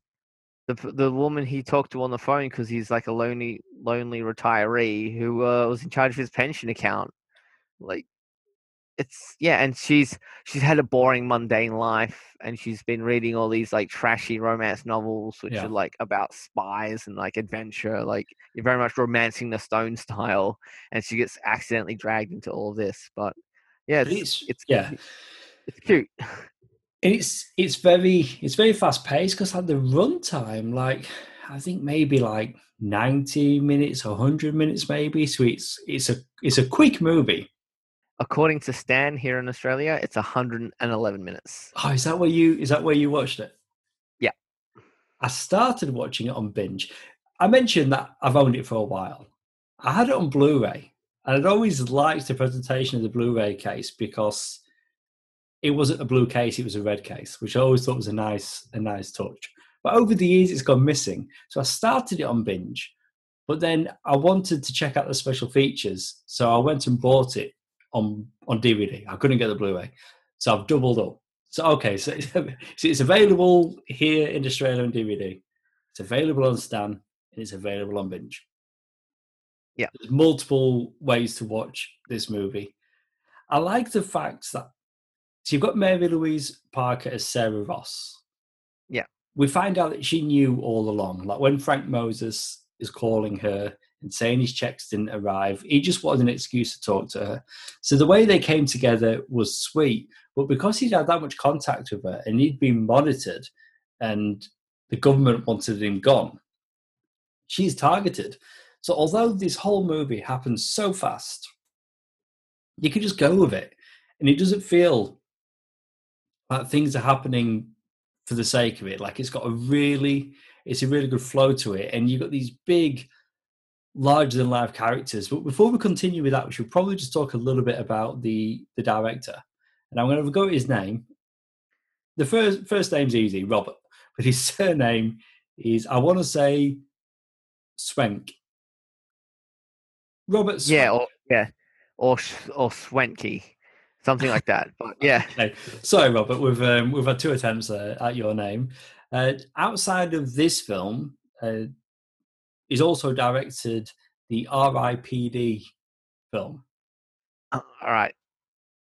the 0.74 0.92
the 0.92 1.10
woman 1.12 1.46
he 1.46 1.62
talked 1.62 1.92
to 1.92 2.02
on 2.02 2.10
the 2.10 2.18
phone 2.18 2.48
because 2.48 2.68
he's 2.68 2.90
like 2.90 3.06
a 3.06 3.12
lonely 3.12 3.60
lonely 3.82 4.20
retiree 4.20 5.16
who 5.16 5.44
uh, 5.44 5.66
was 5.66 5.82
in 5.82 5.90
charge 5.90 6.12
of 6.12 6.16
his 6.16 6.30
pension 6.30 6.68
account. 6.68 7.10
Like 7.80 8.06
it's 8.98 9.36
yeah, 9.40 9.62
and 9.62 9.76
she's 9.76 10.18
she's 10.44 10.60
had 10.62 10.78
a 10.78 10.82
boring 10.82 11.26
mundane 11.26 11.72
life, 11.72 12.20
and 12.42 12.58
she's 12.58 12.82
been 12.82 13.02
reading 13.02 13.34
all 13.34 13.48
these 13.48 13.72
like 13.72 13.88
trashy 13.88 14.38
romance 14.38 14.84
novels, 14.84 15.38
which 15.40 15.54
Yeah. 15.54 15.64
are 15.66 15.68
like 15.70 15.94
about 16.00 16.34
spies 16.34 17.06
and 17.06 17.16
like 17.16 17.36
adventure, 17.38 18.04
like 18.04 18.26
you're 18.54 18.64
very 18.64 18.78
much 18.78 18.98
romancing 18.98 19.48
the 19.50 19.58
Stone 19.58 19.96
style, 19.96 20.58
and 20.92 21.02
she 21.02 21.16
gets 21.16 21.38
accidentally 21.46 21.94
dragged 21.94 22.32
into 22.32 22.50
all 22.50 22.74
this. 22.74 23.10
But 23.16 23.32
yeah, 23.86 24.02
it's 24.02 24.10
it's- 24.10 24.44
it's 24.48 24.64
yeah. 24.68 24.90
it's 25.66 25.80
cute. 25.80 26.08
And 27.02 27.14
it's 27.14 27.50
it's 27.56 27.76
very 27.76 28.38
it's 28.42 28.56
very 28.56 28.72
fast 28.72 29.04
paced 29.04 29.34
because 29.34 29.54
like 29.54 29.66
the 29.66 29.74
runtime, 29.74 30.74
like 30.74 31.06
I 31.48 31.58
think 31.58 31.82
maybe 31.82 32.18
like 32.18 32.56
ninety 32.78 33.60
minutes 33.60 34.04
or 34.04 34.16
hundred 34.16 34.54
minutes, 34.54 34.88
maybe. 34.88 35.26
So 35.26 35.44
it's 35.44 35.78
it's 35.86 36.10
a 36.10 36.16
it's 36.42 36.58
a 36.58 36.66
quick 36.66 37.00
movie. 37.00 37.48
According 38.18 38.60
to 38.60 38.72
Stan 38.74 39.16
here 39.16 39.38
in 39.38 39.48
Australia, 39.48 39.98
it's 40.02 40.16
111 40.16 41.24
minutes. 41.24 41.72
Oh, 41.82 41.88
is 41.90 42.04
that 42.04 42.18
where 42.18 42.28
you 42.28 42.58
is 42.58 42.68
that 42.68 42.82
where 42.82 42.94
you 42.94 43.10
watched 43.10 43.40
it? 43.40 43.56
Yeah. 44.18 44.32
I 45.22 45.28
started 45.28 45.88
watching 45.88 46.26
it 46.26 46.36
on 46.36 46.50
binge. 46.50 46.92
I 47.40 47.46
mentioned 47.46 47.94
that 47.94 48.10
I've 48.20 48.36
owned 48.36 48.56
it 48.56 48.66
for 48.66 48.74
a 48.74 48.82
while. 48.82 49.26
I 49.78 49.92
had 49.92 50.10
it 50.10 50.14
on 50.14 50.28
Blu-ray, 50.28 50.92
and 51.24 51.36
I'd 51.36 51.46
always 51.46 51.80
liked 51.88 52.28
the 52.28 52.34
presentation 52.34 52.98
of 52.98 53.02
the 53.02 53.08
Blu-ray 53.08 53.54
case 53.54 53.90
because 53.90 54.59
it 55.62 55.70
wasn't 55.70 56.00
a 56.00 56.04
blue 56.04 56.26
case; 56.26 56.58
it 56.58 56.64
was 56.64 56.76
a 56.76 56.82
red 56.82 57.04
case, 57.04 57.40
which 57.40 57.56
I 57.56 57.60
always 57.60 57.84
thought 57.84 57.96
was 57.96 58.08
a 58.08 58.12
nice 58.12 58.68
a 58.72 58.80
nice 58.80 59.12
touch. 59.12 59.50
But 59.82 59.94
over 59.94 60.14
the 60.14 60.26
years, 60.26 60.50
it's 60.50 60.62
gone 60.62 60.84
missing. 60.84 61.28
So 61.48 61.60
I 61.60 61.64
started 61.64 62.20
it 62.20 62.24
on 62.24 62.44
binge, 62.44 62.92
but 63.48 63.60
then 63.60 63.90
I 64.04 64.16
wanted 64.16 64.62
to 64.62 64.72
check 64.72 64.96
out 64.96 65.08
the 65.08 65.14
special 65.14 65.48
features, 65.48 66.22
so 66.26 66.54
I 66.54 66.58
went 66.58 66.86
and 66.86 67.00
bought 67.00 67.36
it 67.36 67.52
on 67.92 68.26
on 68.48 68.60
DVD. 68.60 69.04
I 69.08 69.16
couldn't 69.16 69.38
get 69.38 69.48
the 69.48 69.54
Blu-ray, 69.54 69.90
so 70.38 70.56
I've 70.56 70.66
doubled 70.66 70.98
up. 70.98 71.20
So 71.50 71.64
okay, 71.66 71.96
so 71.96 72.12
it's, 72.12 72.32
so 72.32 72.88
it's 72.88 73.00
available 73.00 73.76
here 73.86 74.28
in 74.28 74.46
Australia 74.46 74.82
on 74.82 74.92
DVD. 74.92 75.40
It's 75.90 76.00
available 76.00 76.46
on 76.46 76.56
Stan 76.56 77.00
and 77.32 77.42
it's 77.42 77.52
available 77.52 77.98
on 77.98 78.08
Binge. 78.08 78.46
Yeah. 79.76 79.88
There's 79.98 80.10
multiple 80.10 80.94
ways 81.00 81.36
to 81.36 81.44
watch 81.44 81.92
this 82.08 82.30
movie. 82.30 82.74
I 83.48 83.58
like 83.58 83.90
the 83.90 84.02
fact 84.02 84.52
that 84.52 84.70
so 85.50 85.56
you've 85.56 85.62
got 85.62 85.76
Mary 85.76 86.06
Louise 86.06 86.60
Parker 86.70 87.10
as 87.10 87.26
Sarah 87.26 87.64
Ross. 87.64 88.22
Yeah. 88.88 89.02
We 89.34 89.48
find 89.48 89.78
out 89.78 89.90
that 89.90 90.04
she 90.04 90.22
knew 90.22 90.60
all 90.60 90.88
along. 90.88 91.24
Like 91.24 91.40
when 91.40 91.58
Frank 91.58 91.88
Moses 91.88 92.66
is 92.78 92.88
calling 92.88 93.36
her 93.40 93.76
and 94.00 94.14
saying 94.14 94.42
his 94.42 94.52
checks 94.52 94.88
didn't 94.88 95.10
arrive, 95.10 95.60
he 95.62 95.80
just 95.80 96.04
wanted 96.04 96.20
an 96.20 96.28
excuse 96.28 96.74
to 96.74 96.80
talk 96.80 97.08
to 97.08 97.26
her. 97.26 97.44
So 97.80 97.96
the 97.96 98.06
way 98.06 98.24
they 98.24 98.38
came 98.38 98.64
together 98.64 99.22
was 99.28 99.58
sweet, 99.58 100.08
but 100.36 100.46
because 100.46 100.78
he'd 100.78 100.92
had 100.92 101.08
that 101.08 101.20
much 101.20 101.36
contact 101.36 101.90
with 101.90 102.04
her 102.04 102.22
and 102.26 102.38
he'd 102.38 102.60
been 102.60 102.86
monitored 102.86 103.44
and 104.00 104.46
the 104.90 104.98
government 104.98 105.48
wanted 105.48 105.82
him 105.82 105.98
gone, 105.98 106.38
she's 107.48 107.74
targeted. 107.74 108.36
So 108.82 108.94
although 108.94 109.32
this 109.32 109.56
whole 109.56 109.82
movie 109.82 110.20
happens 110.20 110.70
so 110.70 110.92
fast, 110.92 111.48
you 112.80 112.88
can 112.88 113.02
just 113.02 113.18
go 113.18 113.34
with 113.34 113.52
it. 113.52 113.74
And 114.20 114.28
it 114.28 114.38
doesn't 114.38 114.60
feel 114.60 115.19
like 116.50 116.68
things 116.68 116.96
are 116.96 117.00
happening 117.00 117.68
for 118.26 118.34
the 118.34 118.44
sake 118.44 118.80
of 118.80 118.88
it. 118.88 119.00
Like 119.00 119.20
it's 119.20 119.30
got 119.30 119.46
a 119.46 119.50
really 119.50 120.34
it's 120.66 120.82
a 120.82 120.86
really 120.86 121.06
good 121.06 121.22
flow 121.22 121.52
to 121.54 121.74
it. 121.74 121.94
And 121.94 122.10
you've 122.10 122.20
got 122.20 122.30
these 122.30 122.50
big 122.50 123.08
larger 123.94 124.38
than 124.38 124.50
life 124.50 124.72
characters. 124.72 125.28
But 125.28 125.44
before 125.44 125.70
we 125.70 125.78
continue 125.78 126.22
with 126.22 126.32
that, 126.32 126.46
we 126.46 126.52
should 126.52 126.70
probably 126.70 126.96
just 126.96 127.12
talk 127.12 127.34
a 127.34 127.38
little 127.38 127.62
bit 127.62 127.78
about 127.78 128.22
the 128.22 128.64
the 128.76 128.82
director. 128.82 129.36
And 129.90 130.00
I'm 130.00 130.06
going 130.06 130.24
to 130.24 130.30
go 130.30 130.48
his 130.48 130.68
name. 130.68 131.04
The 132.16 132.26
first 132.26 132.66
first 132.66 132.92
name's 132.92 133.16
easy, 133.16 133.44
Robert, 133.44 133.76
but 134.16 134.24
his 134.24 134.40
surname 134.40 135.18
is 135.56 135.86
I 135.86 135.98
want 135.98 136.18
to 136.18 136.24
say 136.24 136.78
Swenk. 137.78 138.32
Robert. 140.28 140.56
Swenk. 140.56 140.70
Yeah, 140.70 140.90
or 140.90 141.06
yeah, 141.30 141.46
or 141.96 142.16
or 142.54 142.70
Swenky, 142.70 143.42
something 144.02 144.28
like 144.28 144.46
that. 144.46 144.70
But 144.78 144.96
yeah, 145.00 145.24
Okay. 145.32 145.54
Sorry, 145.82 146.10
Robert. 146.10 146.40
We've 146.40 146.62
um, 146.62 146.92
we've 146.92 147.06
had 147.06 147.18
two 147.18 147.32
attempts 147.32 147.70
uh, 147.70 147.96
at 148.00 148.16
your 148.16 148.34
name. 148.34 148.70
Uh, 149.12 149.32
outside 149.56 150.14
of 150.14 150.34
this 150.34 150.60
film, 150.60 151.14
uh, 151.42 151.62
he's 152.68 152.80
also 152.80 153.12
directed 153.12 153.90
the 154.28 154.46
R.I.P.D. 154.50 155.66
film. 156.30 156.64
Uh, 157.50 157.60
all 157.82 157.90
right. 157.90 158.14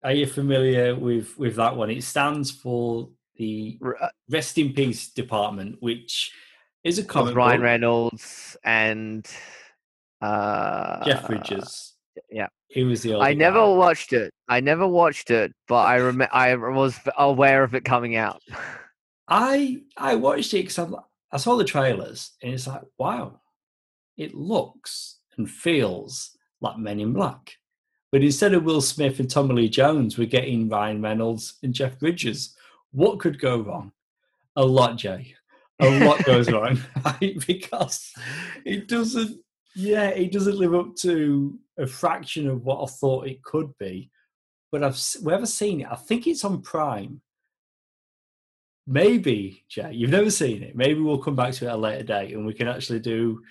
Are 0.02 0.12
you 0.12 0.26
familiar 0.26 0.94
with 0.94 1.38
with 1.38 1.56
that 1.56 1.76
one? 1.76 1.90
It 1.90 2.02
stands 2.04 2.50
for 2.50 3.08
the 3.36 3.78
uh, 3.84 4.08
Rest 4.28 4.58
in 4.58 4.72
Peace 4.72 5.10
Department, 5.10 5.76
which 5.80 6.32
is 6.84 6.98
a 6.98 7.04
comic 7.04 7.34
Ryan 7.34 7.58
book. 7.58 7.64
Reynolds 7.64 8.56
and 8.64 9.28
uh, 10.20 11.04
Jeff 11.04 11.26
Bridges. 11.26 11.94
Yeah. 12.30 12.48
he 12.68 12.84
was 12.84 13.02
the. 13.02 13.16
I 13.16 13.34
never 13.34 13.60
guy. 13.60 13.74
watched 13.74 14.12
it. 14.12 14.32
I 14.48 14.60
never 14.60 14.86
watched 14.86 15.30
it, 15.30 15.52
but 15.66 15.86
I 15.86 15.98
rem- 15.98 16.28
I 16.32 16.54
was 16.54 16.98
aware 17.16 17.62
of 17.62 17.74
it 17.74 17.84
coming 17.84 18.16
out. 18.16 18.40
I 19.28 19.82
I 19.96 20.14
watched 20.14 20.54
it 20.54 20.68
because 20.68 20.94
I 21.30 21.36
saw 21.36 21.56
the 21.56 21.64
trailers 21.64 22.32
and 22.42 22.54
it's 22.54 22.66
like, 22.66 22.82
wow, 22.96 23.40
it 24.16 24.34
looks 24.34 25.18
and 25.36 25.48
feels 25.48 26.36
like 26.60 26.78
Men 26.78 27.00
in 27.00 27.12
Black. 27.12 27.54
But 28.10 28.22
instead 28.22 28.54
of 28.54 28.64
Will 28.64 28.80
Smith 28.80 29.20
and 29.20 29.30
Tommy 29.30 29.54
Lee 29.54 29.68
Jones, 29.68 30.16
we're 30.16 30.26
getting 30.26 30.68
Ryan 30.68 31.02
Reynolds 31.02 31.58
and 31.62 31.74
Jeff 31.74 31.98
Bridges. 31.98 32.56
What 32.92 33.20
could 33.20 33.38
go 33.38 33.60
wrong? 33.60 33.92
A 34.56 34.64
lot, 34.64 34.96
Jay. 34.96 35.34
A 35.80 36.04
lot 36.04 36.24
goes 36.24 36.50
wrong 36.50 36.80
right? 37.04 37.36
because 37.46 38.12
it 38.64 38.88
doesn't. 38.88 39.40
Yeah, 39.74 40.08
it 40.08 40.32
doesn't 40.32 40.58
live 40.58 40.74
up 40.74 40.96
to 41.02 41.58
a 41.78 41.86
fraction 41.86 42.48
of 42.48 42.64
what 42.64 42.82
I 42.82 42.86
thought 42.86 43.26
it 43.26 43.42
could 43.42 43.70
be. 43.78 44.10
But 44.72 44.82
I've 44.84 45.00
we 45.22 45.32
haven't 45.32 45.46
seen 45.48 45.80
it. 45.82 45.88
I 45.90 45.94
think 45.96 46.26
it's 46.26 46.44
on 46.44 46.60
Prime. 46.62 47.20
Maybe, 48.86 49.64
Jay, 49.68 49.92
you've 49.92 50.10
never 50.10 50.30
seen 50.30 50.62
it. 50.62 50.74
Maybe 50.74 51.00
we'll 51.00 51.18
come 51.18 51.36
back 51.36 51.52
to 51.54 51.66
it 51.66 51.68
at 51.68 51.74
a 51.74 51.76
later 51.76 52.04
date 52.04 52.34
and 52.34 52.46
we 52.46 52.54
can 52.54 52.68
actually 52.68 53.00
do 53.00 53.42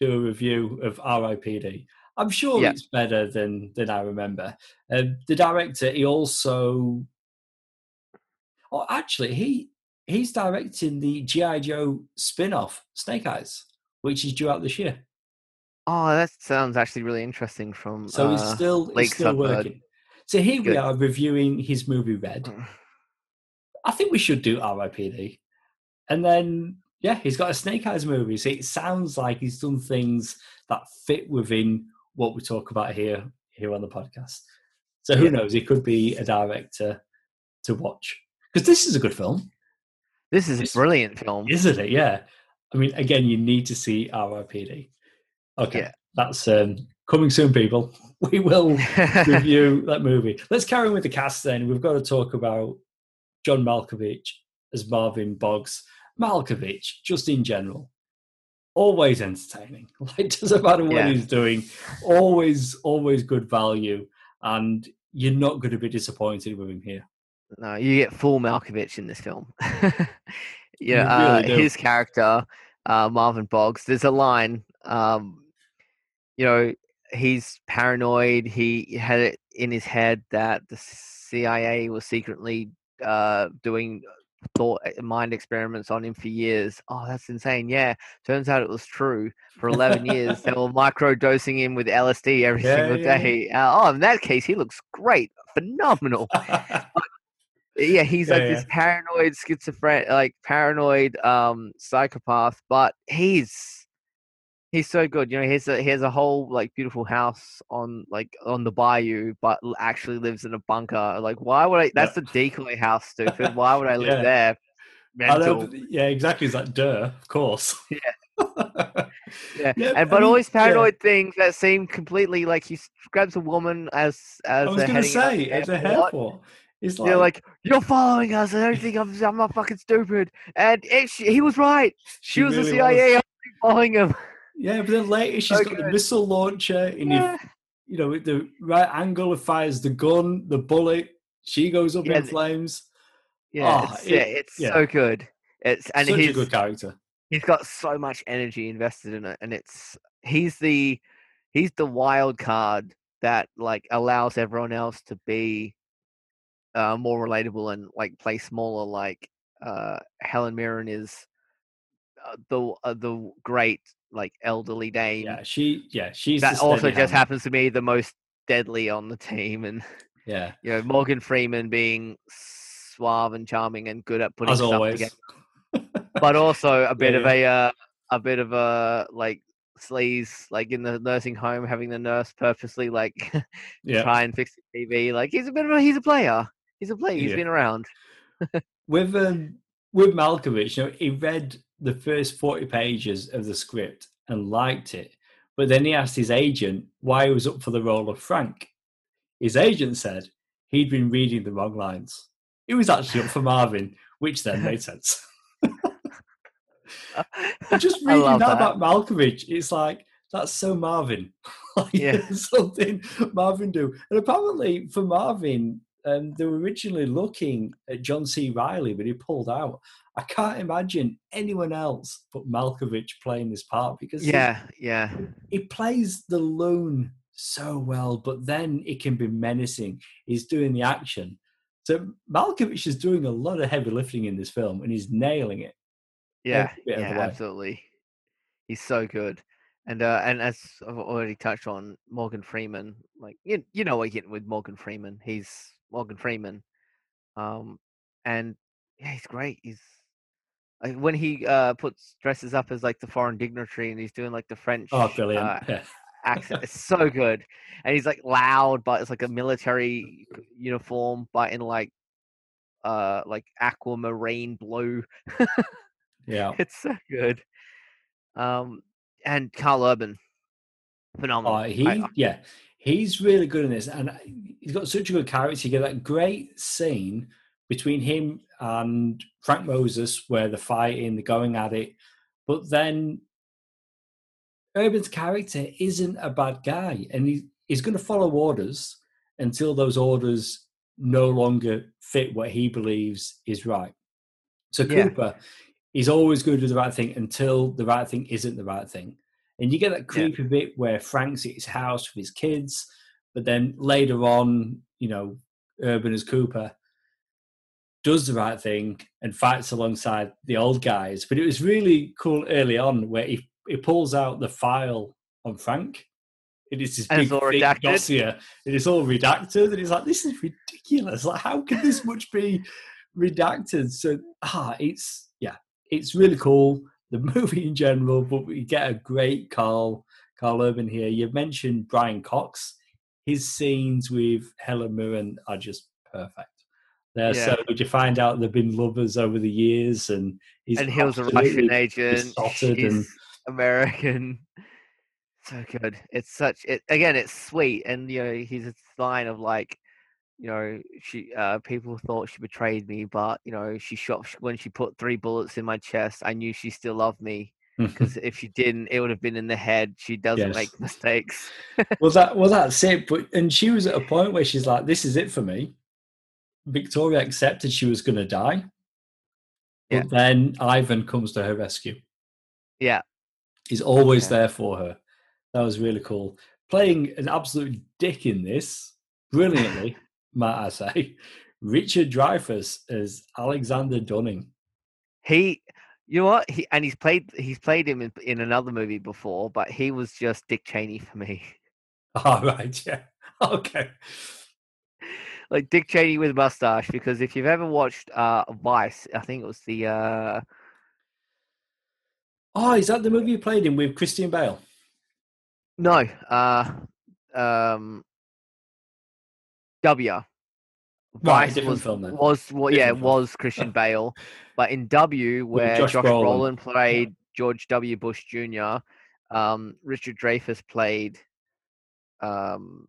do 0.00 0.12
a 0.12 0.18
review 0.18 0.80
of 0.82 1.00
R.I.P.D. 1.02 1.86
I'm 2.16 2.30
sure 2.30 2.60
Yeah. 2.60 2.70
it's 2.70 2.88
better 2.88 3.30
than 3.30 3.72
than 3.74 3.88
I 3.90 4.00
remember. 4.00 4.56
Um, 4.92 5.16
the 5.28 5.36
director, 5.36 5.90
he 5.90 6.04
also, 6.04 7.04
oh, 8.72 8.86
actually, 8.88 9.34
he 9.34 9.70
he's 10.06 10.32
directing 10.32 11.00
the 11.00 11.22
GI 11.22 11.60
Joe 11.60 12.02
spin-off 12.16 12.84
Snake 12.94 13.26
Eyes, 13.26 13.64
which 14.02 14.24
is 14.24 14.32
due 14.34 14.50
out 14.50 14.62
this 14.62 14.78
year. 14.78 14.98
Oh, 15.86 16.06
that 16.08 16.30
sounds 16.38 16.76
actually 16.76 17.02
really 17.02 17.22
interesting. 17.22 17.72
From 17.72 18.08
So 18.08 18.30
he's 18.30 18.40
uh, 18.40 18.54
still 18.54 18.92
he's 18.96 19.14
still 19.14 19.36
working. 19.36 19.80
So 20.26 20.40
here 20.40 20.62
we 20.62 20.76
are 20.76 20.94
reviewing 20.96 21.58
his 21.58 21.86
movie 21.86 22.16
Red. 22.16 22.50
I 23.84 23.90
think 23.92 24.10
we 24.10 24.18
should 24.18 24.40
do 24.40 24.58
R.I.P.D. 24.60 25.38
And 26.08 26.24
then, 26.24 26.78
yeah, 27.00 27.16
he's 27.16 27.36
got 27.36 27.50
a 27.50 27.54
Snake 27.54 27.86
Eyes 27.86 28.06
movie. 28.06 28.38
So 28.38 28.48
it 28.48 28.64
sounds 28.64 29.18
like 29.18 29.38
he's 29.40 29.58
done 29.58 29.78
things 29.78 30.38
that 30.70 30.82
fit 31.06 31.28
within 31.28 31.86
what 32.14 32.34
we 32.34 32.40
talk 32.40 32.70
about 32.70 32.94
here 32.94 33.24
here 33.50 33.74
on 33.74 33.82
the 33.82 33.88
podcast. 33.88 34.40
So 35.02 35.14
who 35.16 35.24
Yeah. 35.24 35.30
knows? 35.32 35.52
He 35.52 35.60
could 35.60 35.84
be 35.84 36.16
a 36.16 36.24
director 36.24 37.02
to 37.64 37.74
watch 37.74 38.18
because 38.52 38.66
this 38.66 38.86
is 38.86 38.96
a 38.96 39.00
good 39.00 39.14
film, 39.14 39.50
This 40.30 40.48
is 40.48 40.60
a 40.60 40.78
brilliant 40.78 41.18
film. 41.18 41.46
isn't 41.48 41.78
it? 41.78 41.90
Yeah. 41.90 42.22
I 42.72 42.78
mean, 42.78 42.94
again, 42.94 43.24
you 43.26 43.36
need 43.36 43.66
to 43.66 43.74
see 43.76 44.08
R.I.P.D. 44.10 44.90
Okay, 45.58 45.80
Yeah. 45.80 45.92
that's 46.14 46.46
um, 46.48 46.76
coming 47.08 47.30
soon, 47.30 47.52
people. 47.52 47.92
We 48.30 48.38
will 48.40 48.70
review 49.26 49.82
that 49.86 50.00
movie. 50.02 50.40
Let's 50.48 50.64
carry 50.64 50.88
on 50.88 50.94
with 50.94 51.02
the 51.02 51.10
cast 51.10 51.42
then. 51.44 51.68
We've 51.68 51.80
got 51.80 51.92
to 51.92 52.00
talk 52.00 52.32
about 52.32 52.78
John 53.44 53.62
Malkovich 53.62 54.30
as 54.72 54.88
Marvin 54.88 55.34
Boggs. 55.34 55.82
Malkovich, 56.18 57.02
just 57.04 57.28
in 57.28 57.44
general, 57.44 57.90
always 58.74 59.20
entertaining. 59.20 59.88
Like 60.00 60.38
doesn't 60.40 60.62
matter 60.62 60.84
what 60.84 60.94
Yeah. 60.94 61.08
he's 61.08 61.26
doing, 61.26 61.64
always, 62.02 62.76
always 62.76 63.22
good 63.24 63.50
value, 63.50 64.06
and 64.42 64.88
you're 65.12 65.34
not 65.34 65.60
going 65.60 65.72
to 65.72 65.78
be 65.78 65.90
disappointed 65.90 66.56
with 66.56 66.70
him 66.70 66.80
here. 66.82 67.04
No, 67.58 67.74
you 67.74 67.96
get 67.96 68.14
full 68.14 68.40
Malkovich 68.40 68.96
in 68.96 69.06
this 69.06 69.20
film. 69.20 69.52
Yeah, 70.80 71.06
uh, 71.08 71.36
really 71.42 71.48
do. 71.48 71.62
his 71.62 71.76
character, 71.76 72.46
uh, 72.86 73.08
Marvin 73.10 73.44
Boggs. 73.46 73.84
There's 73.84 74.04
a 74.04 74.10
line, 74.10 74.64
um, 74.86 75.43
you 76.36 76.44
know, 76.44 76.72
he's 77.12 77.60
paranoid. 77.66 78.46
He 78.46 78.96
had 78.96 79.20
it 79.20 79.40
in 79.54 79.70
his 79.70 79.84
head 79.84 80.22
that 80.30 80.68
the 80.68 80.76
CIA 80.76 81.88
was 81.90 82.04
secretly 82.04 82.70
uh, 83.02 83.48
doing 83.62 84.02
thought 84.56 84.80
uh, 84.86 85.02
mind 85.02 85.32
experiments 85.32 85.90
on 85.90 86.04
him 86.04 86.14
for 86.14 86.28
years. 86.28 86.82
Oh, 86.88 87.04
that's 87.06 87.28
insane. 87.28 87.68
Yeah, 87.68 87.94
turns 88.26 88.48
out 88.48 88.62
it 88.62 88.68
was 88.68 88.84
true. 88.86 89.30
For 89.58 89.68
11 89.68 90.04
years, 90.06 90.42
they 90.42 90.52
were 90.52 90.70
micro 90.72 91.14
dosing 91.14 91.58
him 91.58 91.74
with 91.74 91.86
LSD 91.86 92.42
every 92.42 92.62
Yeah, 92.62 92.74
single 92.76 92.98
yeah. 92.98 93.18
day. 93.18 93.50
Uh, 93.50 93.80
oh, 93.80 93.90
in 93.90 94.00
that 94.00 94.20
case, 94.20 94.44
he 94.44 94.54
looks 94.54 94.80
great, 94.92 95.32
phenomenal. 95.54 96.28
yeah 97.76 98.02
he's 98.04 98.28
Yeah, 98.28 98.36
like 98.36 98.46
this 98.46 98.64
paranoid 98.68 99.34
schizophrenic 99.36 100.08
like 100.08 100.36
paranoid 100.44 101.16
um 101.24 101.72
psychopath 101.76 102.60
but 102.68 102.94
he's 103.08 103.83
he's 104.74 104.90
so 104.90 105.06
good 105.06 105.30
you 105.30 105.38
know 105.38 105.44
he 105.44 105.52
has 105.52 105.68
a 105.68 105.80
he 105.80 105.88
has 105.88 106.02
a 106.02 106.10
whole 106.10 106.48
like 106.50 106.74
beautiful 106.74 107.04
house 107.04 107.62
on 107.70 108.04
like 108.10 108.36
on 108.44 108.64
the 108.64 108.72
bayou 108.72 109.32
but 109.40 109.60
actually 109.78 110.18
lives 110.18 110.44
in 110.44 110.52
a 110.52 110.58
bunker 110.66 111.18
like 111.20 111.40
why 111.40 111.64
would 111.64 111.78
i 111.80 111.92
that's 111.94 112.16
the 112.16 112.22
decoy 112.32 112.76
house 112.76 113.06
stupid 113.06 113.54
why 113.54 113.76
would 113.76 113.86
i 113.86 113.96
live 113.96 114.08
Yeah. 114.08 114.22
there 114.22 114.58
Mental. 115.16 115.68
yeah, 115.90 116.06
exactly. 116.06 116.46
It's 116.46 116.56
like, 116.56 116.74
duh, 116.74 117.10
of 117.20 117.28
course. 117.28 117.76
Yeah. 117.90 117.98
yeah. 119.56 119.72
yeah, 119.76 119.92
and 119.94 120.10
but 120.10 120.20
mean, 120.20 120.28
all 120.28 120.34
these 120.34 120.50
yeah. 120.52 120.64
paranoid 120.64 120.98
things 120.98 121.34
that 121.36 121.54
seem 121.54 121.86
completely 121.86 122.44
like 122.44 122.64
he 122.64 122.76
grabs 123.12 123.36
a 123.36 123.40
woman 123.40 123.88
as 123.92 124.18
as 124.44 124.66
I 124.66 124.70
was 124.72 124.82
going 124.82 124.94
to 124.96 125.02
say, 125.04 125.50
at 125.50 125.66
the 125.66 125.88
airport. 125.88 126.40
it's 126.80 126.98
like, 126.98 127.08
They're 127.08 127.16
like, 127.16 127.44
"You're 127.62 127.80
following 127.80 128.34
us. 128.34 128.52
I 128.52 128.60
don't 128.60 128.76
think 128.80 128.96
I'm. 128.96 129.22
I'm 129.22 129.36
not 129.36 129.54
fucking 129.54 129.76
stupid." 129.76 130.32
And 130.56 130.84
it, 130.84 131.10
she, 131.10 131.30
he 131.30 131.40
was 131.40 131.56
right. 131.56 131.94
She, 132.22 132.40
She 132.40 132.42
was 132.42 132.56
really 132.56 132.70
the 132.72 132.76
CIA 132.76 133.20
following 133.62 133.92
him. 133.92 134.16
Yeah, 134.54 134.78
but 134.82 134.90
then 134.90 135.08
later 135.08 135.40
she's 135.40 135.58
So 135.58 135.64
got 135.64 135.76
the 135.76 135.84
missile 135.90 136.26
launcher, 136.26 136.86
and 136.86 137.12
Yeah. 137.12 137.34
if 137.34 137.50
you 137.86 137.98
know, 137.98 138.18
the 138.18 138.48
right 138.60 138.88
angle, 138.92 139.36
fires 139.36 139.80
the 139.80 139.90
gun, 139.90 140.48
the 140.48 140.58
bullet, 140.58 141.10
she 141.42 141.70
goes 141.70 141.96
up 141.96 142.06
Yeah, 142.06 142.18
in 142.18 142.24
flames. 142.24 142.84
Yeah, 143.52 143.80
Oh, 143.90 143.94
it's, 143.94 144.06
yeah, 144.06 144.16
it- 144.16 144.36
it's 144.38 144.58
yeah. 144.58 144.72
so 144.72 144.86
good. 144.86 145.28
It's 145.60 145.90
and 145.90 146.08
Such 146.08 146.18
he's 146.18 146.30
a 146.30 146.32
good 146.32 146.50
character. 146.50 146.98
he's 147.30 147.42
got 147.44 147.66
so 147.66 147.98
much 147.98 148.24
energy 148.26 148.68
invested 148.68 149.14
in 149.14 149.24
it, 149.24 149.38
and 149.40 149.52
it's 149.52 149.96
he's 150.22 150.58
the 150.58 151.00
he's 151.52 151.70
the 151.76 151.86
wild 151.86 152.38
card 152.38 152.94
that 153.22 153.48
like 153.56 153.86
allows 153.90 154.36
everyone 154.38 154.72
else 154.72 155.00
to 155.02 155.16
be 155.26 155.74
uh, 156.74 156.96
more 156.96 157.26
relatable 157.26 157.72
and 157.72 157.88
like 157.94 158.18
play 158.18 158.38
smaller. 158.38 158.84
Like 158.86 159.28
uh, 159.62 159.98
Helen 160.20 160.54
Mirren 160.54 160.88
is 160.88 161.26
uh, 162.26 162.36
the 162.48 162.74
uh, 162.82 162.94
the 162.94 163.30
great 163.44 163.80
like 164.14 164.32
elderly 164.42 164.90
dame 164.90 165.26
Yeah, 165.26 165.42
she, 165.42 165.86
yeah, 165.90 166.10
she's 166.12 166.40
that 166.42 166.60
also 166.60 166.90
just 166.90 166.98
hand. 166.98 167.10
happens 167.12 167.42
to 167.42 167.50
be 167.50 167.68
the 167.68 167.82
most 167.82 168.14
deadly 168.48 168.88
on 168.90 169.08
the 169.08 169.16
team, 169.16 169.64
and 169.64 169.82
Yeah, 170.26 170.52
you 170.62 170.70
know 170.70 170.82
Morgan 170.82 171.20
Freeman 171.20 171.68
being 171.68 172.16
suave 172.28 173.34
and 173.34 173.46
charming 173.46 173.88
and 173.88 174.04
good 174.04 174.20
at 174.20 174.34
putting 174.36 174.54
as 174.54 174.60
stuff 174.60 174.72
always. 174.72 174.92
together 174.92 175.14
but 176.20 176.36
also 176.36 176.84
a 176.84 176.94
bit 177.04 177.14
Yeah, 177.14 177.20
of 177.20 177.26
a 177.26 177.44
uh, 177.44 177.70
a 178.10 178.20
bit 178.20 178.38
of 178.38 178.52
a 178.52 179.06
like 179.12 179.42
sleaze 179.78 180.46
like 180.50 180.70
in 180.70 180.82
the 180.82 180.98
nursing 181.00 181.34
home 181.34 181.66
having 181.66 181.90
the 181.90 181.98
nurse 181.98 182.32
purposely 182.32 182.88
like 182.90 183.32
Yeah, 183.84 184.02
try 184.02 184.22
and 184.22 184.34
fix 184.34 184.52
the 184.72 184.86
TV 184.86 185.12
like 185.12 185.30
he's 185.32 185.48
a 185.48 185.52
bit 185.52 185.64
of 185.64 185.70
a 185.72 185.80
he's 185.80 185.96
a 185.96 186.02
player. 186.02 186.46
He's 186.80 186.90
a 186.90 186.96
player. 186.96 187.18
He's 187.18 187.30
Yeah. 187.30 187.36
been 187.36 187.46
around. 187.46 187.86
With 188.88 189.14
um, 189.16 189.56
with 189.92 190.10
Malkovich, 190.14 190.76
you 190.76 190.84
know, 190.84 190.92
he 190.98 191.08
read 191.08 191.56
the 191.84 191.94
first 191.94 192.38
forty 192.40 192.66
pages 192.66 193.28
of 193.28 193.44
the 193.44 193.54
script 193.54 194.08
and 194.28 194.50
liked 194.50 194.94
it, 194.94 195.14
but 195.56 195.68
then 195.68 195.84
he 195.84 195.94
asked 195.94 196.16
his 196.16 196.30
agent 196.30 196.86
why 197.00 197.26
he 197.26 197.32
was 197.32 197.46
up 197.46 197.62
for 197.62 197.70
the 197.70 197.82
role 197.82 198.08
of 198.08 198.18
Frank. 198.18 198.68
His 199.38 199.56
agent 199.56 199.96
said 199.96 200.28
he'd 200.68 200.90
been 200.90 201.10
reading 201.10 201.44
the 201.44 201.52
wrong 201.52 201.76
lines. 201.76 202.28
He 202.66 202.74
was 202.74 202.88
actually 202.90 203.22
up 203.22 203.30
for 203.30 203.42
Marvin, 203.52 203.94
which 204.18 204.42
then 204.42 204.62
made 204.64 204.82
sense. 204.82 205.24
Just 207.78 208.04
reading 208.04 208.22
that, 208.24 208.38
that. 208.38 208.52
about 208.56 208.78
Malkovich, 208.78 209.44
it's 209.48 209.70
like 209.72 210.04
that's 210.32 210.52
so 210.52 210.74
Marvin. 210.74 211.32
like, 211.76 211.92
Yeah. 211.92 212.26
something 212.30 213.02
Marvin 213.32 213.70
do. 213.70 213.94
And 214.10 214.18
apparently 214.18 214.88
for 214.88 215.02
Marvin, 215.02 215.80
um, 216.06 216.34
they 216.36 216.44
were 216.44 216.58
originally 216.58 217.06
looking 217.06 217.72
at 217.88 218.02
John 218.02 218.26
C. 218.26 218.50
Reilly, 218.50 218.94
but 218.94 219.06
he 219.06 219.12
pulled 219.14 219.48
out. 219.48 219.80
I 220.16 220.22
can't 220.22 220.60
imagine 220.60 221.18
anyone 221.32 221.72
else 221.72 222.24
but 222.32 222.48
Malkovich 222.50 223.10
playing 223.22 223.50
this 223.50 223.64
part 223.64 223.98
because 223.98 224.22
he- 224.24 224.30
yeah 224.32 224.60
yeah 224.78 225.10
he 225.50 225.60
plays 225.60 226.24
the 226.28 226.38
loon 226.38 227.10
so 227.32 227.78
well, 227.78 228.16
but 228.16 228.46
then 228.46 228.82
it 228.86 229.02
can 229.02 229.16
be 229.16 229.26
menacing. 229.26 230.00
He's 230.26 230.46
doing 230.46 230.72
the 230.72 230.82
action. 230.82 231.38
So 231.84 232.08
Malkovich 232.32 232.86
is 232.86 232.96
doing 232.96 233.24
a 233.24 233.30
lot 233.30 233.60
of 233.60 233.70
heavy 233.70 233.90
lifting 233.90 234.26
in 234.26 234.36
this 234.36 234.50
film, 234.50 234.82
and 234.82 234.92
he's 234.92 235.10
nailing 235.10 235.60
it. 235.60 235.74
yeah 236.44 236.70
yeah 236.86 237.18
absolutely 237.20 237.82
He's 238.68 238.80
so 238.80 239.06
good. 239.06 239.42
And 239.86 240.00
uh, 240.00 240.22
and 240.24 240.40
as 240.40 240.58
I've 240.88 240.96
already 240.96 241.36
touched 241.36 241.66
on, 241.66 241.96
Morgan 242.08 242.42
Freeman, 242.42 242.94
like 243.20 243.36
you 243.44 243.62
you 243.74 243.84
know 243.84 243.96
what 243.98 244.04
you're 244.04 244.12
getting 244.22 244.30
with 244.30 244.46
Morgan 244.46 244.76
Freeman. 244.76 245.20
He's 245.22 245.73
Morgan 245.94 246.16
Freeman, 246.16 246.62
um, 247.36 247.78
and 248.24 248.56
yeah, 248.98 249.12
he's 249.12 249.26
great. 249.28 249.60
He's 249.62 249.80
like 250.82 250.96
when 250.96 251.14
he 251.14 251.46
uh 251.46 251.74
puts 251.74 252.16
dresses 252.20 252.52
up 252.52 252.72
as 252.72 252.82
like 252.82 252.98
the 252.98 253.06
foreign 253.06 253.36
dignitary 253.36 253.90
and 253.92 254.00
he's 254.00 254.10
doing 254.12 254.32
like 254.32 254.48
the 254.48 254.56
French 254.56 254.88
Oh, 254.92 255.08
brilliant! 255.14 255.46
uh, 255.46 255.60
yeah. 255.68 255.82
accent. 256.24 256.64
It's 256.64 256.80
so 256.86 257.08
good, 257.08 257.44
and 257.84 257.94
he's 257.94 258.06
like 258.06 258.20
loud, 258.24 258.82
but 258.82 259.00
it's 259.00 259.08
like 259.10 259.22
a 259.22 259.28
military 259.28 260.26
uniform, 260.58 261.28
but 261.32 261.52
in 261.52 261.60
like 261.60 261.90
uh 262.82 263.22
like 263.24 263.46
aquamarine 263.60 264.56
blue. 264.56 265.04
yeah. 266.26 266.52
It's 266.58 266.76
so 266.76 266.94
good. 267.08 267.40
Um, 268.34 268.82
and 269.24 269.52
Karl 269.52 269.84
Urban, 269.84 270.18
phenomenal. 271.20 271.58
Oh, 271.60 271.62
he, 271.62 271.86
I- 271.86 272.08
yeah, 272.16 272.38
he's 272.84 273.20
really 273.20 273.46
good 273.46 273.64
in 273.64 273.70
this, 273.70 273.88
and 273.88 274.10
he's 274.60 274.72
got 274.72 274.88
such 274.88 275.08
a 275.08 275.12
good 275.14 275.26
character. 275.26 275.66
You 275.66 275.70
get 275.70 275.82
that 275.82 276.02
great 276.02 276.60
scene 276.60 277.28
between 277.70 278.00
him 278.00 278.40
and 278.60 279.24
Frank 279.40 279.64
Moses 279.64 280.24
where 280.28 280.48
they're 280.48 280.58
fighting, 280.58 281.16
they're 281.16 281.22
going 281.22 281.56
at 281.56 281.72
it, 281.72 281.94
but 282.46 282.68
then 282.68 283.22
Urban's 284.76 285.08
character 285.08 285.66
isn't 285.80 286.18
a 286.20 286.28
bad 286.28 286.58
guy, 286.62 287.06
and 287.10 287.26
he, 287.26 287.46
he's 287.66 287.80
going 287.80 287.96
to 287.96 288.04
follow 288.04 288.30
orders 288.30 288.98
until 289.38 289.74
those 289.74 289.96
orders 289.96 290.66
no 290.98 291.30
longer 291.30 291.86
fit 292.00 292.34
what 292.34 292.50
he 292.50 292.68
believes 292.68 293.40
is 293.46 293.64
right. 293.64 293.94
So 294.72 294.84
Yeah. 294.84 295.04
Cooper, 295.04 295.36
he's 295.94 296.10
always 296.10 296.42
going 296.42 296.58
to 296.58 296.60
do 296.60 296.68
the 296.68 296.74
right 296.74 296.92
thing 296.92 297.14
until 297.16 297.72
the 297.72 297.86
right 297.86 298.08
thing 298.08 298.26
isn't 298.26 298.56
the 298.56 298.64
right 298.64 298.88
thing. 298.88 299.16
And 299.58 299.72
you 299.72 299.78
get 299.78 299.90
that 299.90 300.00
Yeah. 300.00 300.28
creepy 300.28 300.42
bit 300.44 300.72
where 300.78 300.98
Frank's 301.00 301.46
at 301.46 301.52
his 301.52 301.66
house 301.66 302.12
with 302.14 302.22
his 302.22 302.30
kids, 302.30 302.86
but 303.34 303.44
then 303.44 303.74
later 303.76 304.22
on, 304.24 304.82
you 304.98 305.08
know, 305.08 305.38
Urban 305.82 306.12
as 306.12 306.24
Cooper 306.24 306.72
does 308.02 308.26
the 308.26 308.34
right 308.34 308.60
thing 308.60 309.00
and 309.22 309.34
fights 309.34 309.70
alongside 309.72 310.32
the 310.44 310.56
old 310.56 310.82
guys. 310.82 311.24
But 311.24 311.38
it 311.38 311.46
was 311.46 311.62
really 311.62 312.14
cool 312.18 312.44
early 312.48 312.76
on 312.78 313.08
where 313.08 313.24
he, 313.26 313.48
he 313.66 313.76
pulls 313.76 314.14
out 314.14 314.40
the 314.40 314.48
file 314.48 315.16
on 315.44 315.56
Frank. 315.56 316.06
It 316.70 316.82
is 316.82 316.96
this 316.96 317.06
And 317.08 317.20
big 317.20 317.32
it's 317.32 317.44
redacted? 317.44 317.80
dossier. 317.82 318.34
It 318.66 318.74
is 318.74 318.86
all 318.86 319.06
redacted, 319.06 319.66
and 319.72 319.78
it's 319.78 319.90
like 319.90 320.04
this 320.04 320.24
is 320.24 320.42
ridiculous. 320.42 321.24
Like, 321.24 321.40
how 321.40 321.62
can 321.62 321.80
this 321.82 322.04
much 322.04 322.30
be 322.32 322.62
redacted? 323.16 323.90
So, 323.92 324.18
ah, 324.42 324.74
it's 324.80 325.30
yeah, 325.40 325.56
it's 325.90 326.14
really 326.14 326.36
cool. 326.36 326.82
The 327.14 327.20
movie 327.34 327.68
in 327.68 327.76
general, 327.76 328.22
but 328.22 328.44
we 328.44 328.64
get 328.64 328.90
a 328.90 328.94
great 328.94 329.48
Karl 329.48 330.04
Karl 330.40 330.62
Urban 330.62 330.88
here. 330.88 331.06
You 331.06 331.30
mentioned 331.32 331.86
Brian 331.86 332.22
Cox. 332.22 332.74
His 333.24 333.48
scenes 333.48 334.10
with 334.10 334.52
Helen 334.58 334.96
Mirren 334.96 335.38
are 335.46 335.56
just 335.56 335.86
perfect. 336.12 336.48
They're 337.14 337.32
Yeah. 337.32 337.54
so. 337.54 337.56
You 337.68 337.86
find 337.86 338.18
out 338.18 338.40
they've 338.40 338.50
been 338.50 338.76
lovers 338.76 339.16
over 339.16 339.38
the 339.38 339.48
years, 339.48 340.10
and 340.10 340.40
he's 340.64 340.80
and 340.80 340.90
he 340.90 341.00
was 341.04 341.18
a 341.18 341.24
Russian 341.26 341.70
agent. 341.72 342.34
She's 342.54 342.68
and- 342.96 343.06
American. 343.46 344.40
So 345.46 345.62
good. 345.78 345.96
It's 346.10 346.34
such 346.34 346.64
it 346.64 346.82
again. 346.88 347.16
It's 347.16 347.30
sweet, 347.48 347.82
and 347.84 348.10
you 348.10 348.24
know, 348.24 348.32
he's 348.32 348.66
a 348.66 348.74
line 348.96 349.26
of 349.26 349.38
like, 349.38 349.78
you 350.38 350.46
know, 350.48 350.80
she 351.00 351.32
uh, 351.34 351.58
people 351.60 351.98
thought 351.98 352.28
she 352.28 352.40
betrayed 352.40 352.88
me, 352.88 353.04
but 353.04 353.40
you 353.44 353.52
know, 353.52 353.78
she 353.78 353.96
shot 353.96 354.26
when 354.40 354.56
she 354.56 354.68
put 354.68 354.98
three 354.98 355.16
bullets 355.16 355.58
in 355.58 355.64
my 355.64 355.78
chest. 355.78 356.22
I 356.24 356.32
knew 356.32 356.52
she 356.52 356.70
still 356.70 356.94
loved 356.94 357.20
me 357.20 357.52
because 357.78 358.16
if 358.16 358.38
she 358.38 358.48
didn't, 358.48 358.88
it 358.90 359.00
would 359.00 359.10
have 359.10 359.20
been 359.20 359.36
in 359.36 359.46
the 359.46 359.56
head. 359.56 359.94
She 359.98 360.16
doesn't 360.16 360.46
Yes. 360.48 360.54
make 360.56 360.70
mistakes. 360.80 361.50
well, 362.00 362.10
that 362.10 362.36
well, 362.36 362.50
that's 362.50 362.82
it. 362.84 363.06
But 363.06 363.32
and 363.32 363.52
she 363.52 363.70
was 363.70 363.86
at 363.86 363.94
a 363.94 364.00
point 364.00 364.32
where 364.32 364.44
she's 364.44 364.66
like, 364.66 364.86
"This 364.86 365.04
is 365.04 365.16
it 365.16 365.30
for 365.30 365.42
me." 365.42 365.74
Victoria 366.66 367.20
accepted 367.20 367.70
she 367.72 367.86
was 367.86 368.00
going 368.02 368.16
to 368.16 368.24
die, 368.24 368.64
but 369.90 369.96
Yeah. 369.96 370.02
then 370.08 370.54
Ivan 370.58 371.06
comes 371.06 371.32
to 371.32 371.42
her 371.42 371.54
rescue. 371.54 372.00
Yeah, 372.80 373.02
He's 373.68 373.82
always 373.82 374.24
Yeah. 374.24 374.38
there 374.38 374.48
for 374.48 374.78
her. 374.78 374.98
That 375.52 375.60
was 375.60 375.78
really 375.78 376.00
cool. 376.00 376.38
Playing 376.70 377.12
an 377.18 377.28
absolute 377.28 377.80
dick 377.98 378.26
in 378.26 378.42
this 378.42 378.94
brilliantly, 379.30 379.96
might 380.34 380.66
I 380.66 380.68
say. 380.68 381.16
Richard 381.60 382.10
Dreyfuss 382.10 382.80
as 382.90 383.22
Alexander 383.38 384.00
Dunning. 384.00 384.48
he. 385.22 385.62
You 386.06 386.20
know 386.20 386.26
what? 386.26 386.50
He 386.50 386.66
and 386.70 386.84
he's 386.84 386.94
played. 386.96 387.30
He's 387.34 387.58
played 387.58 387.88
him 387.88 388.02
in, 388.02 388.12
in 388.22 388.40
another 388.42 388.70
movie 388.70 388.98
before, 388.98 389.48
but 389.48 389.70
he 389.70 389.90
was 389.90 390.12
just 390.12 390.46
Dick 390.48 390.62
Cheney 390.64 390.98
for 390.98 391.18
me. 391.18 391.42
Oh 392.24 392.40
right, 392.44 392.86
yeah, 392.86 393.00
okay. 393.42 393.90
like 395.50 395.68
Dick 395.68 395.88
Cheney 395.88 396.16
with 396.16 396.30
a 396.30 396.34
mustache. 396.34 396.88
Because 396.90 397.20
if 397.20 397.34
you've 397.34 397.46
ever 397.46 397.66
watched 397.66 398.08
uh, 398.10 398.44
Vice, 398.52 399.08
I 399.12 399.18
think 399.20 399.42
it 399.42 399.46
was 399.46 399.58
the 399.66 399.86
uh, 399.88 400.40
Oh, 402.54 402.74
is 402.74 402.86
that 402.86 403.02
the 403.02 403.10
movie 403.10 403.32
you 403.32 403.38
played 403.38 403.66
in 403.66 403.74
with 403.76 403.96
Christian 403.96 404.30
Bale? 404.30 404.60
no, 405.78 406.04
uh, 406.30 406.70
um, 407.34 408.04
W. 409.84 410.12
Right, 410.12 410.24
Vice 411.22 411.54
different 411.54 411.70
was 411.70 411.82
film 411.82 412.16
was 412.16 412.50
well, 412.50 412.72
yeah, 412.72 412.86
it 412.86 412.94
film. 412.94 413.02
was 413.02 413.36
Christian 413.36 413.70
Bale, 413.70 414.14
but 414.56 414.70
in 414.70 414.88
W, 414.88 415.46
where 415.46 415.76
Josh 415.76 415.92
Josh, 415.92 416.04
Brolin. 416.04 416.56
Brolin 416.56 416.56
played 416.58 417.14
George 417.36 417.68
W. 417.68 417.96
Bush 417.96 418.24
Jr., 418.24 418.78
um, 419.30 419.76
Richard 419.84 420.16
Dreyfuss 420.18 420.62
played 420.66 421.18
um, 422.20 422.88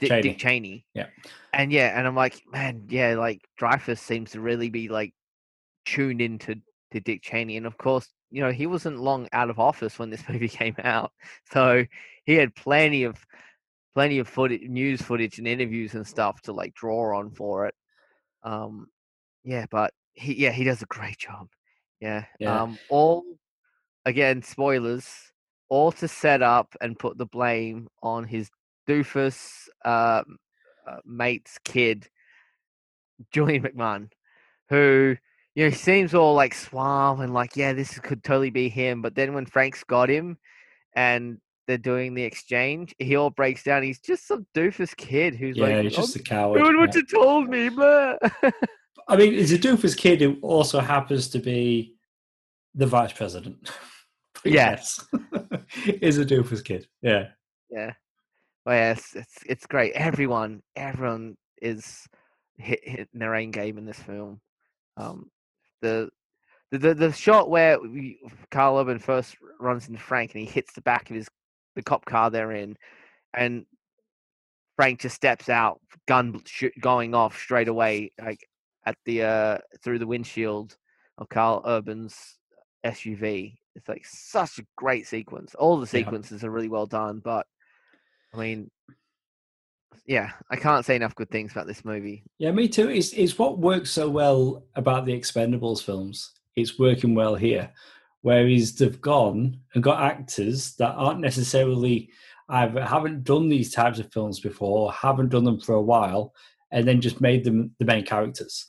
Dick 0.00 0.08
Cheney. 0.08 0.22
Dick 0.22 0.38
Cheney. 0.38 0.86
Yeah. 0.94 1.06
and 1.52 1.70
yeah, 1.70 1.96
and 1.96 2.06
I'm 2.06 2.16
like, 2.16 2.42
man, 2.50 2.86
yeah, 2.88 3.14
like 3.14 3.42
Dreyfuss 3.60 3.98
seems 3.98 4.32
to 4.32 4.40
really 4.40 4.70
be 4.70 4.88
like 4.88 5.12
tuned 5.84 6.20
into 6.20 6.56
to 6.92 7.00
Dick 7.00 7.22
Cheney, 7.22 7.56
and 7.58 7.66
of 7.66 7.78
course, 7.78 8.08
you 8.30 8.42
know, 8.42 8.50
he 8.50 8.66
wasn't 8.66 8.98
long 8.98 9.28
out 9.32 9.50
of 9.50 9.60
office 9.60 9.98
when 9.98 10.10
this 10.10 10.24
movie 10.28 10.48
came 10.48 10.76
out, 10.82 11.12
so 11.52 11.84
he 12.24 12.34
had 12.34 12.54
plenty 12.56 13.04
of 13.04 13.24
plenty 13.94 14.18
of 14.18 14.28
footage, 14.28 14.62
news 14.62 15.02
footage, 15.02 15.38
and 15.38 15.46
interviews 15.46 15.94
and 15.94 16.06
stuff 16.06 16.40
to 16.42 16.52
like 16.52 16.74
draw 16.74 17.18
on 17.18 17.30
for 17.30 17.66
it. 17.66 17.74
Um, 18.42 18.86
yeah, 19.44 19.66
but 19.70 19.92
he, 20.14 20.34
yeah, 20.34 20.50
he 20.50 20.64
does 20.64 20.82
a 20.82 20.86
great 20.86 21.18
job. 21.18 21.48
Yeah. 22.00 22.24
Yeah. 22.38 22.62
Um, 22.62 22.78
all 22.88 23.24
again, 24.04 24.42
spoilers, 24.42 25.06
all 25.68 25.92
to 25.92 26.08
set 26.08 26.42
up 26.42 26.74
and 26.80 26.98
put 26.98 27.18
the 27.18 27.26
blame 27.26 27.88
on 28.02 28.24
his 28.24 28.50
doofus 28.88 29.68
uh, 29.84 30.22
uh, 30.86 30.96
mate's 31.04 31.58
kid, 31.64 32.08
Julian 33.32 33.62
McMahon, 33.62 34.08
who 34.68 35.16
you 35.54 35.64
know 35.64 35.70
he 35.70 35.76
seems 35.76 36.14
all 36.14 36.34
like 36.34 36.54
suave 36.54 37.20
and 37.20 37.32
like, 37.32 37.56
yeah, 37.56 37.72
this 37.72 37.98
could 37.98 38.24
totally 38.24 38.50
be 38.50 38.68
him. 38.68 39.02
But 39.02 39.14
then 39.14 39.34
when 39.34 39.46
Frank's 39.46 39.84
got 39.84 40.08
him, 40.08 40.38
and 40.94 41.38
they're 41.66 41.78
doing 41.78 42.14
the 42.14 42.22
exchange, 42.22 42.94
he 42.98 43.16
all 43.16 43.30
breaks 43.30 43.62
down. 43.62 43.82
He's 43.82 44.00
just 44.00 44.26
some 44.26 44.46
doofus 44.54 44.96
kid 44.96 45.34
who's 45.34 45.56
Yeah, 45.56 45.66
like, 45.66 45.84
he's 45.84 45.96
just 45.96 46.16
a 46.16 46.18
"I'm 46.18 46.24
coward. 46.24 46.60
what 46.62 46.94
yeah. 46.94 47.00
you 47.00 47.06
told 47.06 47.48
me, 47.48 47.68
blah. 47.68 48.16
I 49.08 49.16
mean, 49.16 49.32
he's 49.32 49.52
a 49.52 49.58
doofus 49.58 49.96
kid 49.96 50.20
who 50.20 50.38
also 50.42 50.80
happens 50.80 51.28
to 51.30 51.38
be 51.38 51.96
the 52.74 52.86
vice 52.86 53.12
president. 53.12 53.70
Yes, 54.44 55.06
is 55.86 56.18
a 56.18 56.24
doofus 56.24 56.64
kid. 56.64 56.88
Yeah, 57.00 57.28
Yeah. 57.70 57.92
Well, 58.66 58.74
yeah, 58.74 58.90
it's, 58.90 59.14
it's 59.14 59.34
it's 59.46 59.66
great. 59.66 59.92
Everyone, 59.92 60.62
everyone 60.74 61.36
is 61.60 62.08
hit, 62.56 62.80
hitting 62.82 63.06
their 63.20 63.36
own 63.36 63.52
game 63.52 63.78
in 63.78 63.84
this 63.86 64.00
film. 64.00 64.40
Um, 64.96 65.30
the 65.80 66.10
the 66.72 66.78
the, 66.78 66.94
the 66.94 67.12
shot 67.12 67.50
where 67.50 67.78
we, 67.80 68.18
Karl 68.50 68.78
Urban 68.80 68.98
first 68.98 69.36
runs 69.60 69.86
into 69.86 70.00
Frank 70.00 70.34
and 70.34 70.40
he 70.40 70.46
hits 70.46 70.72
the 70.72 70.80
back 70.82 71.08
of 71.08 71.14
his 71.14 71.28
the 71.74 71.82
cop 71.82 72.04
car 72.04 72.30
they're 72.30 72.52
in, 72.52 72.76
and 73.34 73.66
Frank 74.76 75.00
just 75.00 75.16
steps 75.16 75.48
out, 75.48 75.80
gun 76.08 76.40
sh- 76.46 76.64
going 76.80 77.14
off 77.14 77.36
straight 77.38 77.68
away, 77.68 78.12
like 78.20 78.40
at 78.86 78.96
the 79.04 79.22
uh 79.22 79.58
through 79.84 79.98
the 79.98 80.06
windshield 80.06 80.76
of 81.18 81.28
Karl 81.28 81.62
Urban's 81.66 82.38
SUV. 82.84 83.58
It's 83.74 83.88
like 83.88 84.04
such 84.04 84.58
a 84.58 84.66
great 84.76 85.06
sequence. 85.06 85.54
All 85.54 85.76
the 85.76 85.82
Yeah. 85.86 86.04
sequences 86.04 86.42
are 86.44 86.50
really 86.50 86.68
well 86.68 86.86
done, 86.86 87.20
but 87.24 87.46
I 88.34 88.38
mean, 88.38 88.70
yeah, 90.06 90.30
I 90.50 90.56
can't 90.56 90.84
say 90.84 90.96
enough 90.96 91.14
good 91.14 91.30
things 91.30 91.52
about 91.52 91.66
this 91.66 91.84
movie. 91.84 92.24
yeah, 92.38 92.50
me 92.50 92.68
too. 92.68 92.88
It's 92.88 93.12
it's 93.12 93.38
what 93.38 93.58
works 93.58 93.90
so 93.90 94.08
well 94.10 94.64
about 94.74 95.04
the 95.04 95.12
Expendables 95.18 95.82
films. 95.82 96.32
It's 96.56 96.78
working 96.78 97.14
well 97.14 97.34
here, 97.34 97.70
whereas 98.22 98.74
they've 98.74 99.00
gone 99.00 99.58
and 99.74 99.82
got 99.82 100.02
actors 100.02 100.74
that 100.76 100.94
aren't 100.94 101.20
necessarily 101.20 102.10
either 102.48 102.84
haven't 102.84 103.24
done 103.24 103.48
these 103.48 103.72
types 103.72 103.98
of 103.98 104.12
films 104.12 104.40
before, 104.40 104.92
haven't 104.92 105.30
done 105.30 105.44
them 105.44 105.60
for 105.60 105.74
a 105.74 105.82
while, 105.82 106.34
and 106.70 106.86
then 106.86 107.00
just 107.00 107.20
made 107.20 107.44
them 107.44 107.74
the 107.78 107.84
main 107.84 108.04
characters. 108.04 108.66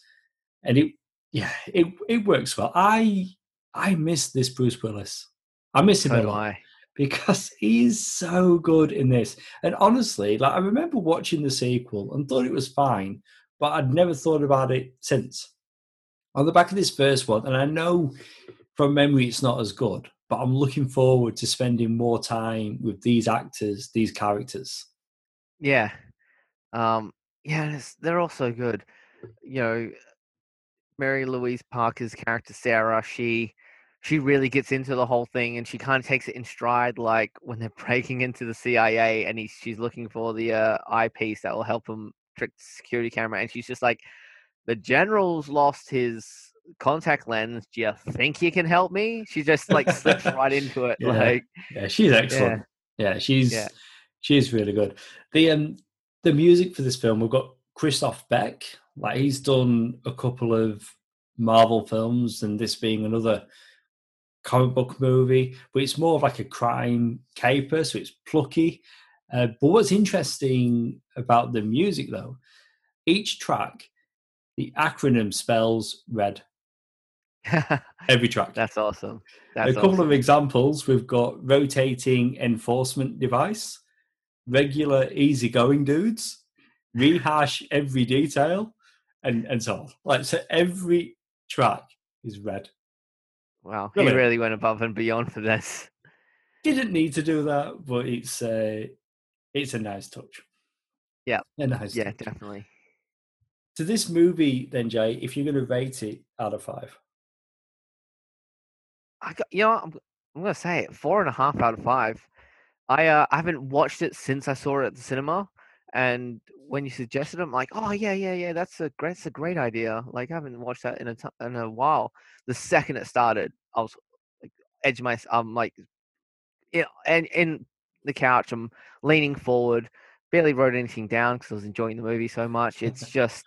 And 0.64 0.78
it, 0.78 0.94
yeah, 1.32 1.52
it 1.68 1.88
it 2.08 2.26
works 2.26 2.58
well. 2.58 2.72
I 2.76 3.28
I 3.74 3.96
miss 3.96 4.32
this 4.32 4.50
Bruce 4.50 4.82
Willis. 4.82 5.30
I 5.74 5.82
miss 5.82 6.06
him 6.06 6.12
So 6.12 6.22
a 6.22 6.24
lot 6.24 6.56
because 6.96 7.52
he's 7.60 8.06
so 8.06 8.58
good 8.60 8.92
in 8.92 9.10
this. 9.10 9.36
And 9.64 9.76
honestly, 9.76 10.38
like 10.38 10.54
I 10.54 10.60
remember 10.60 10.98
watching 10.98 11.42
the 11.42 11.50
sequel 11.50 12.14
and 12.14 12.28
thought 12.28 12.46
it 12.46 12.52
was 12.52 12.68
fine, 12.68 13.22
but 13.60 13.74
I'd 13.74 13.94
never 13.94 14.14
thought 14.14 14.44
about 14.44 14.72
it 14.72 14.94
since. 15.00 15.50
On 16.36 16.46
the 16.46 16.52
back 16.52 16.72
of 16.72 16.78
this 16.78 16.90
first 16.90 17.28
one, 17.28 17.46
and 17.46 17.56
I 17.56 17.66
know 17.66 18.14
from 18.76 18.94
memory 18.94 19.28
it's 19.28 19.44
not 19.44 19.60
as 19.60 19.72
good, 19.72 20.10
but 20.30 20.38
I'm 20.38 20.56
looking 20.56 20.88
forward 20.88 21.36
to 21.38 21.48
spending 21.48 21.96
more 21.96 22.22
time 22.22 22.80
with 22.82 23.02
these 23.02 23.28
actors, 23.28 23.90
these 23.94 24.12
characters. 24.12 24.86
Yeah. 25.60 25.92
Um, 26.72 27.12
yeah, 27.44 27.80
they're 28.02 28.20
all 28.20 28.30
so 28.30 28.52
good. 28.52 28.84
You 29.44 29.62
know, 29.62 29.92
Mary 30.98 31.26
Louise 31.26 31.62
Parker's 31.72 32.16
character 32.16 32.54
Sarah, 32.54 33.04
she 33.04 33.54
she 34.02 34.20
really 34.20 34.50
gets 34.50 34.74
into 34.74 34.96
the 34.96 35.06
whole 35.06 35.26
thing 35.26 35.58
and 35.58 35.66
she 35.66 35.78
kind 35.78 36.04
of 36.04 36.06
takes 36.06 36.28
it 36.28 36.36
in 36.36 36.44
stride 36.44 36.98
like 36.98 37.32
when 37.42 37.58
they're 37.58 37.70
breaking 37.86 38.22
into 38.22 38.44
the 38.44 38.54
CIA 38.54 39.26
and 39.26 39.40
he's, 39.40 39.52
she's 39.52 39.80
looking 39.80 40.10
for 40.10 40.34
the 40.34 40.52
uh, 40.52 40.78
eyepiece 40.88 41.42
that 41.42 41.56
will 41.56 41.64
help 41.64 41.88
him 41.88 42.12
trick 42.38 42.52
the 42.58 42.64
security 42.64 43.10
camera 43.10 43.40
and 43.40 43.50
she's 43.50 43.66
just 43.66 43.82
like 43.82 44.02
the 44.66 44.76
general's 44.76 45.48
lost 45.48 45.90
his 45.90 46.53
contact 46.80 47.28
lens 47.28 47.66
do 47.74 47.82
you 47.82 47.92
think 48.12 48.42
you 48.42 48.52
can 48.52 48.66
help 48.66 48.92
me 48.92 49.26
she 49.28 49.44
just 49.44 49.70
like 49.72 49.90
slips 49.92 50.26
right 50.26 50.54
into 50.54 50.86
it 50.92 50.98
Yeah. 51.00 51.08
like 51.12 51.46
Yeah, 51.72 51.88
she's 51.88 52.12
excellent. 52.12 52.64
Yeah, 52.98 53.18
she's 53.20 53.52
Yeah. 53.54 53.68
she's 54.22 54.54
really 54.54 54.72
good. 54.74 54.96
The 55.34 55.52
um 55.52 55.78
the 56.24 56.34
music 56.34 56.76
for 56.76 56.82
this 56.84 56.96
film, 56.96 57.20
we've 57.20 57.30
got 57.30 57.54
Christoph 57.76 58.28
Beck. 58.30 58.64
Like 58.96 59.18
he's 59.18 59.42
done 59.42 60.00
a 60.06 60.14
couple 60.14 60.54
of 60.56 60.88
Marvel 61.38 61.86
films, 61.86 62.44
and 62.44 62.58
this 62.60 62.76
being 62.76 63.06
another 63.06 63.46
comic 64.44 64.74
book 64.76 65.02
movie, 65.02 65.56
but 65.74 65.82
it's 65.84 65.98
more 65.98 66.16
of 66.16 66.22
like 66.24 66.40
a 66.40 66.44
crime 66.46 67.20
caper, 67.36 67.84
so 67.84 67.98
it's 67.98 68.12
plucky. 68.12 68.84
Uh, 69.32 69.48
but 69.60 69.68
what's 69.70 69.92
interesting 69.92 71.02
about 71.18 71.52
the 71.54 71.62
music, 71.62 72.12
though, 72.12 72.38
each 73.06 73.40
track, 73.40 73.90
the 74.58 74.72
acronym 74.78 75.34
spells 75.34 76.04
red. 76.12 76.44
Every 78.10 78.28
track. 78.28 78.54
that's 78.54 78.78
awesome 78.78 79.22
a 79.56 79.74
couple 79.74 79.92
awesome. 79.92 80.06
of 80.06 80.12
examples 80.12 80.88
we've 80.88 81.08
got 81.08 81.36
rotating 81.48 82.36
enforcement 82.38 83.20
device 83.20 83.80
regular 84.48 85.10
easygoing 85.12 85.84
dudes 85.84 86.44
rehash 86.94 87.64
every 87.72 88.06
detail 88.06 88.74
and 89.24 89.46
and 89.46 89.62
so 89.62 89.76
on 89.78 89.88
like 90.06 90.26
so 90.26 90.40
every 90.50 91.18
track 91.50 91.84
is 92.24 92.40
red 92.40 92.70
wow 93.64 93.92
he 93.96 94.02
really 94.12 94.38
went 94.38 94.54
above 94.54 94.82
and 94.82 94.96
beyond 94.96 95.32
for 95.32 95.42
this 95.42 95.90
didn't 96.64 96.92
need 96.92 97.14
to 97.14 97.22
do 97.24 97.44
that 97.44 97.74
but 97.86 98.06
it's 98.08 98.42
uh 98.42 98.84
it's 99.54 99.74
a 99.74 99.80
nice 99.80 100.10
touch 100.10 100.42
Yeah. 101.26 101.40
a 101.60 101.68
nice 101.68 101.96
yeah 101.96 102.06
touch. 102.06 102.18
definitely 102.18 102.66
to 103.76 103.84
this 103.84 104.10
movie 104.10 104.68
then 104.72 104.90
jay 104.90 105.14
if 105.22 105.36
you're 105.38 105.46
going 105.46 105.56
to 105.56 105.72
rate 105.72 106.04
it 106.04 106.22
out 106.40 106.54
of 106.54 106.64
five 106.64 106.98
I 109.24 109.34
got, 109.34 109.48
you 109.52 109.64
know, 109.64 109.72
I'm, 109.72 109.94
I'm 110.36 110.42
gonna 110.42 110.54
say 110.54 110.80
it 110.80 110.96
four 110.96 111.22
and 111.22 111.30
a 111.30 111.34
half 111.34 111.62
out 111.62 111.74
of 111.74 111.84
five. 111.84 112.26
I 112.90 113.08
uh, 113.08 113.26
I 113.32 113.38
haven't 113.38 113.70
watched 113.70 114.02
it 114.02 114.16
since 114.16 114.48
I 114.48 114.54
saw 114.54 114.82
it 114.82 114.86
at 114.88 114.96
the 114.96 115.02
cinema, 115.02 115.48
and 115.94 116.42
when 116.68 116.84
you 116.84 116.92
suggested 116.92 117.40
it, 117.40 117.44
I'm 117.44 117.52
like, 117.52 117.70
oh 117.74 117.92
yeah, 117.92 118.14
yeah, 118.14 118.34
yeah, 118.34 118.54
that's 118.54 118.82
a 118.82 118.92
great, 118.98 119.12
that's 119.12 119.26
a 119.26 119.32
great 119.32 119.58
idea. 119.58 120.04
Like 120.12 120.32
I 120.32 120.36
haven't 120.36 120.60
watched 120.60 120.84
that 120.84 121.00
in 121.00 121.08
a 121.08 121.16
t- 121.16 121.28
in 121.42 121.56
a 121.56 121.70
while. 121.70 122.12
The 122.48 122.54
second 122.54 122.98
it 122.98 123.08
started, 123.08 123.54
I 123.76 123.82
was 123.82 123.96
like, 124.42 124.52
edge 124.84 125.02
my, 125.02 125.18
I'm 125.32 125.54
like, 125.54 125.74
yeah, 126.72 126.86
and 127.06 127.26
in 127.28 127.66
the 128.04 128.14
couch, 128.14 128.52
I'm 128.52 128.70
leaning 129.02 129.36
forward, 129.36 129.90
barely 130.32 130.54
wrote 130.54 130.76
anything 130.76 131.08
down 131.08 131.38
because 131.38 131.52
I 131.52 131.56
was 131.56 131.66
enjoying 131.66 131.98
the 131.98 132.04
movie 132.04 132.28
so 132.28 132.48
much. 132.48 132.82
It's 132.84 133.10
just. 133.10 133.46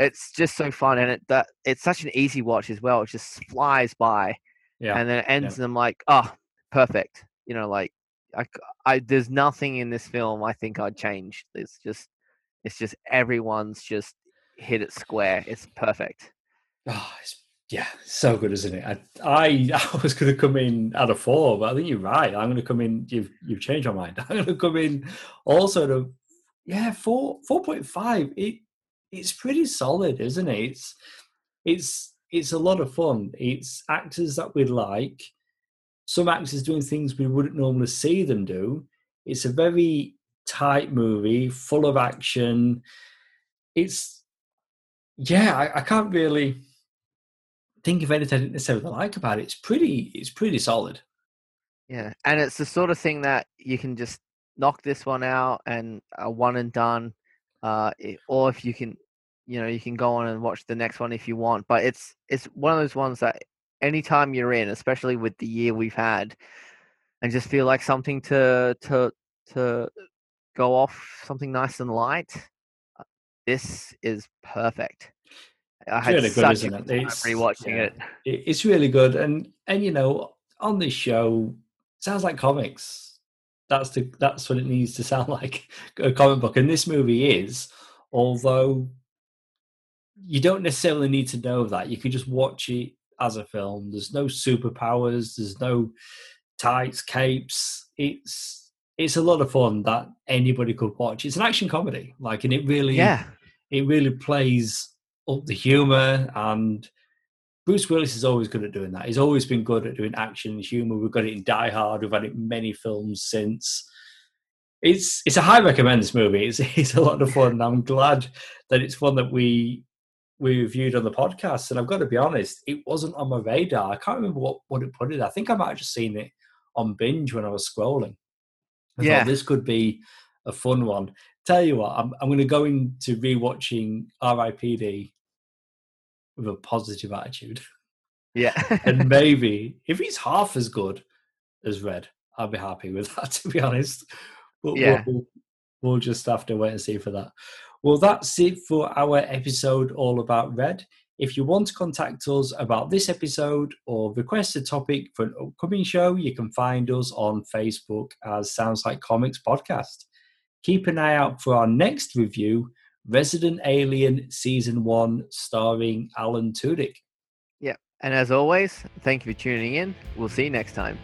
It's 0.00 0.30
just 0.30 0.56
so 0.56 0.70
fun, 0.70 0.98
and 0.98 1.10
it 1.10 1.22
that 1.26 1.48
it's 1.64 1.82
such 1.82 2.04
an 2.04 2.10
easy 2.14 2.40
watch 2.40 2.70
as 2.70 2.80
well. 2.80 3.02
It 3.02 3.08
just 3.08 3.44
flies 3.46 3.94
by 3.94 4.36
yeah 4.80 4.98
and 4.98 5.08
then 5.08 5.18
it 5.18 5.24
ends 5.28 5.56
and 5.56 5.64
I'm 5.64 5.74
like, 5.74 6.02
oh, 6.08 6.32
perfect. 6.70 7.24
You 7.46 7.54
know, 7.54 7.68
like 7.68 7.92
i 8.84 8.98
there's 8.98 9.30
nothing 9.30 9.78
in 9.78 9.88
this 9.88 10.06
film 10.06 10.44
I 10.44 10.52
think 10.52 10.78
I'd 10.78 10.96
change. 10.96 11.44
It's 11.54 11.78
just, 11.82 12.08
it's 12.64 12.78
just 12.78 12.94
everyone's 13.10 13.82
just 13.82 14.14
hit 14.56 14.82
it 14.82 14.92
square. 14.92 15.44
It's 15.46 15.66
perfect. 15.74 16.32
Oh, 16.88 17.12
it's, 17.20 17.42
yeah, 17.70 17.86
so 18.04 18.36
good, 18.36 18.52
isn't 18.52 18.74
it? 18.74 18.84
I, 18.84 18.98
I, 19.22 19.70
I 19.94 20.00
was 20.02 20.14
going 20.14 20.32
to 20.32 20.38
come 20.38 20.56
in 20.56 20.94
at 20.96 21.10
a 21.10 21.14
four, 21.14 21.58
but 21.58 21.72
I 21.72 21.74
think 21.74 21.88
you're 21.88 21.98
right. 21.98 22.34
I'm 22.34 22.46
going 22.50 22.56
to 22.56 22.62
come 22.62 22.80
in. 22.80 23.06
You've 23.08 23.30
you've 23.46 23.60
changed 23.60 23.86
my 23.88 23.94
mind. 23.94 24.18
I'm 24.28 24.36
going 24.36 24.46
to 24.46 24.56
come 24.56 24.76
in 24.76 25.08
also 25.44 25.86
to 25.86 26.12
yeah 26.64 26.92
four 26.92 27.40
four 27.46 27.62
point 27.62 27.86
five. 27.86 28.32
It 28.36 28.60
it's 29.12 29.32
pretty 29.32 29.66
solid, 29.66 30.20
isn't 30.20 30.48
it? 30.48 30.70
It's 30.70 30.94
it's 31.64 32.14
it's 32.30 32.52
a 32.52 32.58
lot 32.58 32.80
of 32.80 32.92
fun. 32.92 33.32
It's 33.38 33.82
actors 33.88 34.36
that 34.36 34.54
we 34.54 34.64
like. 34.64 35.22
Some 36.06 36.28
actors 36.28 36.62
doing 36.62 36.82
things 36.82 37.18
we 37.18 37.26
wouldn't 37.26 37.54
normally 37.56 37.86
see 37.86 38.22
them 38.22 38.44
do. 38.44 38.86
It's 39.26 39.44
a 39.44 39.52
very 39.52 40.14
tight 40.46 40.92
movie, 40.92 41.48
full 41.48 41.86
of 41.86 41.96
action. 41.96 42.82
It's 43.74 44.24
yeah, 45.16 45.56
I, 45.56 45.78
I 45.78 45.80
can't 45.82 46.12
really 46.14 46.60
think 47.84 48.02
of 48.02 48.10
anything 48.10 48.52
necessarily 48.52 48.84
like 48.84 49.16
about 49.16 49.38
it. 49.38 49.42
It's 49.42 49.54
pretty 49.54 50.10
it's 50.14 50.30
pretty 50.30 50.58
solid. 50.58 51.00
Yeah, 51.88 52.12
and 52.24 52.40
it's 52.40 52.58
the 52.58 52.66
sort 52.66 52.90
of 52.90 52.98
thing 52.98 53.22
that 53.22 53.46
you 53.58 53.78
can 53.78 53.96
just 53.96 54.20
knock 54.56 54.82
this 54.82 55.06
one 55.06 55.22
out 55.22 55.62
and 55.66 56.02
a 56.18 56.30
one 56.30 56.56
and 56.56 56.72
done, 56.72 57.14
uh, 57.62 57.92
i- 58.04 58.18
or 58.28 58.50
if 58.50 58.64
you 58.64 58.74
can, 58.74 58.96
you 59.48 59.60
know, 59.60 59.66
you 59.66 59.80
can 59.80 59.94
go 59.94 60.12
on 60.14 60.28
and 60.28 60.42
watch 60.42 60.64
the 60.66 60.76
next 60.76 61.00
one 61.00 61.12
if 61.12 61.26
you 61.26 61.34
want. 61.34 61.66
But 61.66 61.82
it's 61.84 62.14
it's 62.28 62.44
one 62.54 62.72
of 62.74 62.78
those 62.78 62.94
ones 62.94 63.18
that 63.20 63.42
anytime 63.80 64.34
you're 64.34 64.52
in, 64.52 64.68
especially 64.68 65.16
with 65.16 65.36
the 65.38 65.46
year 65.46 65.72
we've 65.74 65.94
had, 65.94 66.36
and 67.22 67.32
just 67.32 67.48
feel 67.48 67.64
like 67.66 67.82
something 67.82 68.20
to 68.22 68.76
to 68.82 69.10
to 69.54 69.88
go 70.56 70.74
off 70.74 71.22
something 71.24 71.50
nice 71.50 71.80
and 71.80 71.90
light. 71.90 72.30
uh, 73.00 73.04
This 73.46 73.94
is 74.02 74.28
perfect. 74.42 75.12
I 75.90 76.00
had 76.00 76.14
really 76.16 76.28
good, 76.28 76.34
such 76.34 76.52
isn't 76.52 76.74
a 76.74 76.76
it? 76.76 76.86
good 76.86 76.88
time 76.88 76.98
It's- 77.06 77.22
rewatching 77.24 77.68
yeah. 77.68 77.82
it. 77.84 77.94
It- 78.26 78.42
It's 78.46 78.64
really 78.66 78.88
good, 78.88 79.16
and 79.16 79.50
and 79.66 79.82
you 79.82 79.90
know, 79.92 80.34
on 80.60 80.78
this 80.78 80.92
show, 80.92 81.54
sounds 82.00 82.22
like 82.24 82.36
comics. 82.36 83.18
That's 83.70 83.90
the 83.90 84.10
that's 84.18 84.48
what 84.50 84.58
it 84.58 84.66
needs 84.66 84.94
to 84.96 85.04
sound 85.12 85.28
like 85.30 85.68
a 85.98 86.12
comic 86.12 86.40
book, 86.40 86.56
and 86.58 86.68
this 86.68 86.86
movie 86.86 87.30
is. 87.40 87.68
Although 88.12 88.88
you 90.26 90.40
don't 90.40 90.62
necessarily 90.62 91.08
need 91.08 91.28
to 91.28 91.38
know 91.38 91.64
that, 91.64 91.88
you 91.88 91.96
can 91.96 92.10
just 92.10 92.28
watch 92.28 92.68
it 92.68 92.92
as 93.20 93.36
a 93.36 93.44
film. 93.44 93.90
There's 93.90 94.12
no 94.12 94.26
superpowers. 94.26 95.36
There's 95.36 95.60
no 95.60 95.90
tights, 96.58 97.02
capes. 97.02 97.90
It's 97.96 98.72
it's 98.96 99.16
a 99.16 99.22
lot 99.22 99.40
of 99.40 99.52
fun 99.52 99.82
that 99.84 100.08
anybody 100.26 100.74
could 100.74 100.96
watch. 100.98 101.24
It's 101.24 101.36
an 101.36 101.42
action 101.42 101.68
comedy, 101.68 102.14
like, 102.18 102.44
and 102.44 102.52
it 102.52 102.66
really 102.66 102.96
Yeah, 102.96 103.24
it 103.70 103.86
really 103.86 104.10
plays 104.10 104.90
up 105.28 105.44
the 105.46 105.54
humor 105.54 106.30
and 106.34 106.88
Bruce 107.68 107.90
Willis 107.90 108.16
is 108.16 108.24
always 108.24 108.48
good 108.48 108.64
at 108.64 108.72
doing 108.72 108.92
that. 108.92 109.04
He's 109.04 109.18
always 109.18 109.44
been 109.44 109.62
good 109.62 109.86
at 109.86 109.96
doing 109.96 110.14
action 110.14 110.52
and 110.52 110.64
humor. 110.64 110.96
We've 110.96 111.10
got 111.10 111.26
it 111.26 111.34
in 111.34 111.42
Die 111.42 111.68
Hard. 111.68 112.00
We've 112.00 112.10
had 112.10 112.24
it 112.24 112.32
in 112.32 112.48
many 112.48 112.72
films 112.72 113.22
since. 113.22 113.86
It's 114.80 115.20
it's 115.26 115.36
a 115.36 115.42
high 115.42 115.60
recommend 115.60 116.00
this 116.00 116.14
movie. 116.14 116.46
It's 116.46 116.60
it's 116.78 116.94
a 116.94 117.00
lot 117.02 117.20
of 117.20 117.30
fun. 117.30 117.60
I'm 117.60 117.82
glad 117.82 118.26
that 118.70 118.80
it's 118.80 119.02
one 119.02 119.16
that 119.16 119.30
we 119.30 119.84
we 120.38 120.60
reviewed 120.60 120.94
on 120.94 121.04
the 121.04 121.10
podcast. 121.10 121.70
And 121.70 121.78
I've 121.80 121.86
got 121.86 121.98
to 121.98 122.06
be 122.06 122.16
honest, 122.16 122.62
it 122.66 122.80
wasn't 122.86 123.14
on 123.16 123.28
my 123.28 123.38
radar. 123.38 123.92
I 123.92 123.96
can't 123.96 124.18
remember 124.18 124.40
what 124.40 124.58
what 124.68 124.82
it 124.82 124.92
put 124.92 125.12
it. 125.12 125.20
I 125.20 125.30
think 125.30 125.50
I 125.50 125.54
might 125.54 125.68
have 125.70 125.78
just 125.78 125.92
seen 125.94 126.16
it 126.16 126.30
on 126.76 126.94
binge 126.94 127.32
when 127.34 127.44
I 127.44 127.48
was 127.48 127.68
scrolling. 127.68 128.14
I 128.98 129.02
Yeah. 129.02 129.18
thought 129.18 129.26
this 129.26 129.42
could 129.42 129.64
be 129.64 130.00
a 130.46 130.52
fun 130.52 130.84
one. 130.86 131.12
Tell 131.46 131.62
you 131.62 131.76
what, 131.76 131.92
I'm 131.98 132.12
I'm 132.20 132.28
going 132.28 132.38
to 132.38 132.44
go 132.44 132.64
into 132.64 133.16
rewatching 133.16 134.06
R.I.P.D. 134.20 135.12
with 136.36 136.46
a 136.48 136.54
positive 136.56 137.12
attitude, 137.12 137.60
yeah. 138.34 138.52
and 138.84 139.08
maybe 139.08 139.78
if 139.86 140.00
it's 140.00 140.16
half 140.18 140.56
as 140.56 140.68
good 140.68 141.02
as 141.64 141.82
Red, 141.82 142.08
I'll 142.36 142.48
be 142.48 142.58
happy 142.58 142.90
with 142.92 143.14
that. 143.16 143.30
To 143.42 143.48
be 143.48 143.60
honest, 143.60 144.04
but 144.62 144.76
Yeah. 144.76 145.02
we'll, 145.06 145.26
we'll 145.82 145.98
just 145.98 146.26
have 146.26 146.44
to 146.46 146.56
wait 146.56 146.70
and 146.72 146.80
see 146.80 146.98
for 146.98 147.10
that. 147.12 147.30
Well, 147.88 147.96
that's 147.96 148.38
it 148.38 148.58
for 148.68 148.92
our 148.98 149.16
episode 149.16 149.92
all 149.92 150.20
about 150.20 150.54
Red. 150.54 150.84
If 151.18 151.38
you 151.38 151.44
want 151.44 151.68
to 151.68 151.72
contact 151.72 152.28
us 152.28 152.52
about 152.58 152.90
this 152.90 153.08
episode 153.08 153.74
or 153.86 154.12
request 154.12 154.56
a 154.56 154.60
topic 154.60 155.06
for 155.14 155.24
an 155.24 155.34
upcoming 155.40 155.84
show, 155.84 156.14
you 156.16 156.34
can 156.34 156.52
find 156.52 156.90
us 156.90 157.10
on 157.12 157.44
Facebook 157.44 158.10
as 158.26 158.52
Sounds 158.52 158.84
Like 158.84 159.00
Comics 159.00 159.40
Podcast. 159.40 160.04
Keep 160.64 160.86
an 160.86 160.98
eye 160.98 161.14
out 161.14 161.40
for 161.40 161.54
our 161.54 161.66
next 161.66 162.14
review, 162.14 162.70
Resident 163.06 163.58
Alien 163.64 164.30
Season 164.30 164.84
1, 164.84 165.24
starring 165.30 166.10
Alan 166.18 166.52
Tudyk. 166.52 166.96
Yeah, 167.58 167.76
and 168.02 168.12
as 168.12 168.30
always, 168.30 168.84
thank 169.00 169.24
you 169.24 169.32
for 169.32 169.40
tuning 169.40 169.76
in. 169.76 169.94
We'll 170.14 170.28
see 170.28 170.44
you 170.44 170.50
next 170.50 170.74
time. 170.74 170.98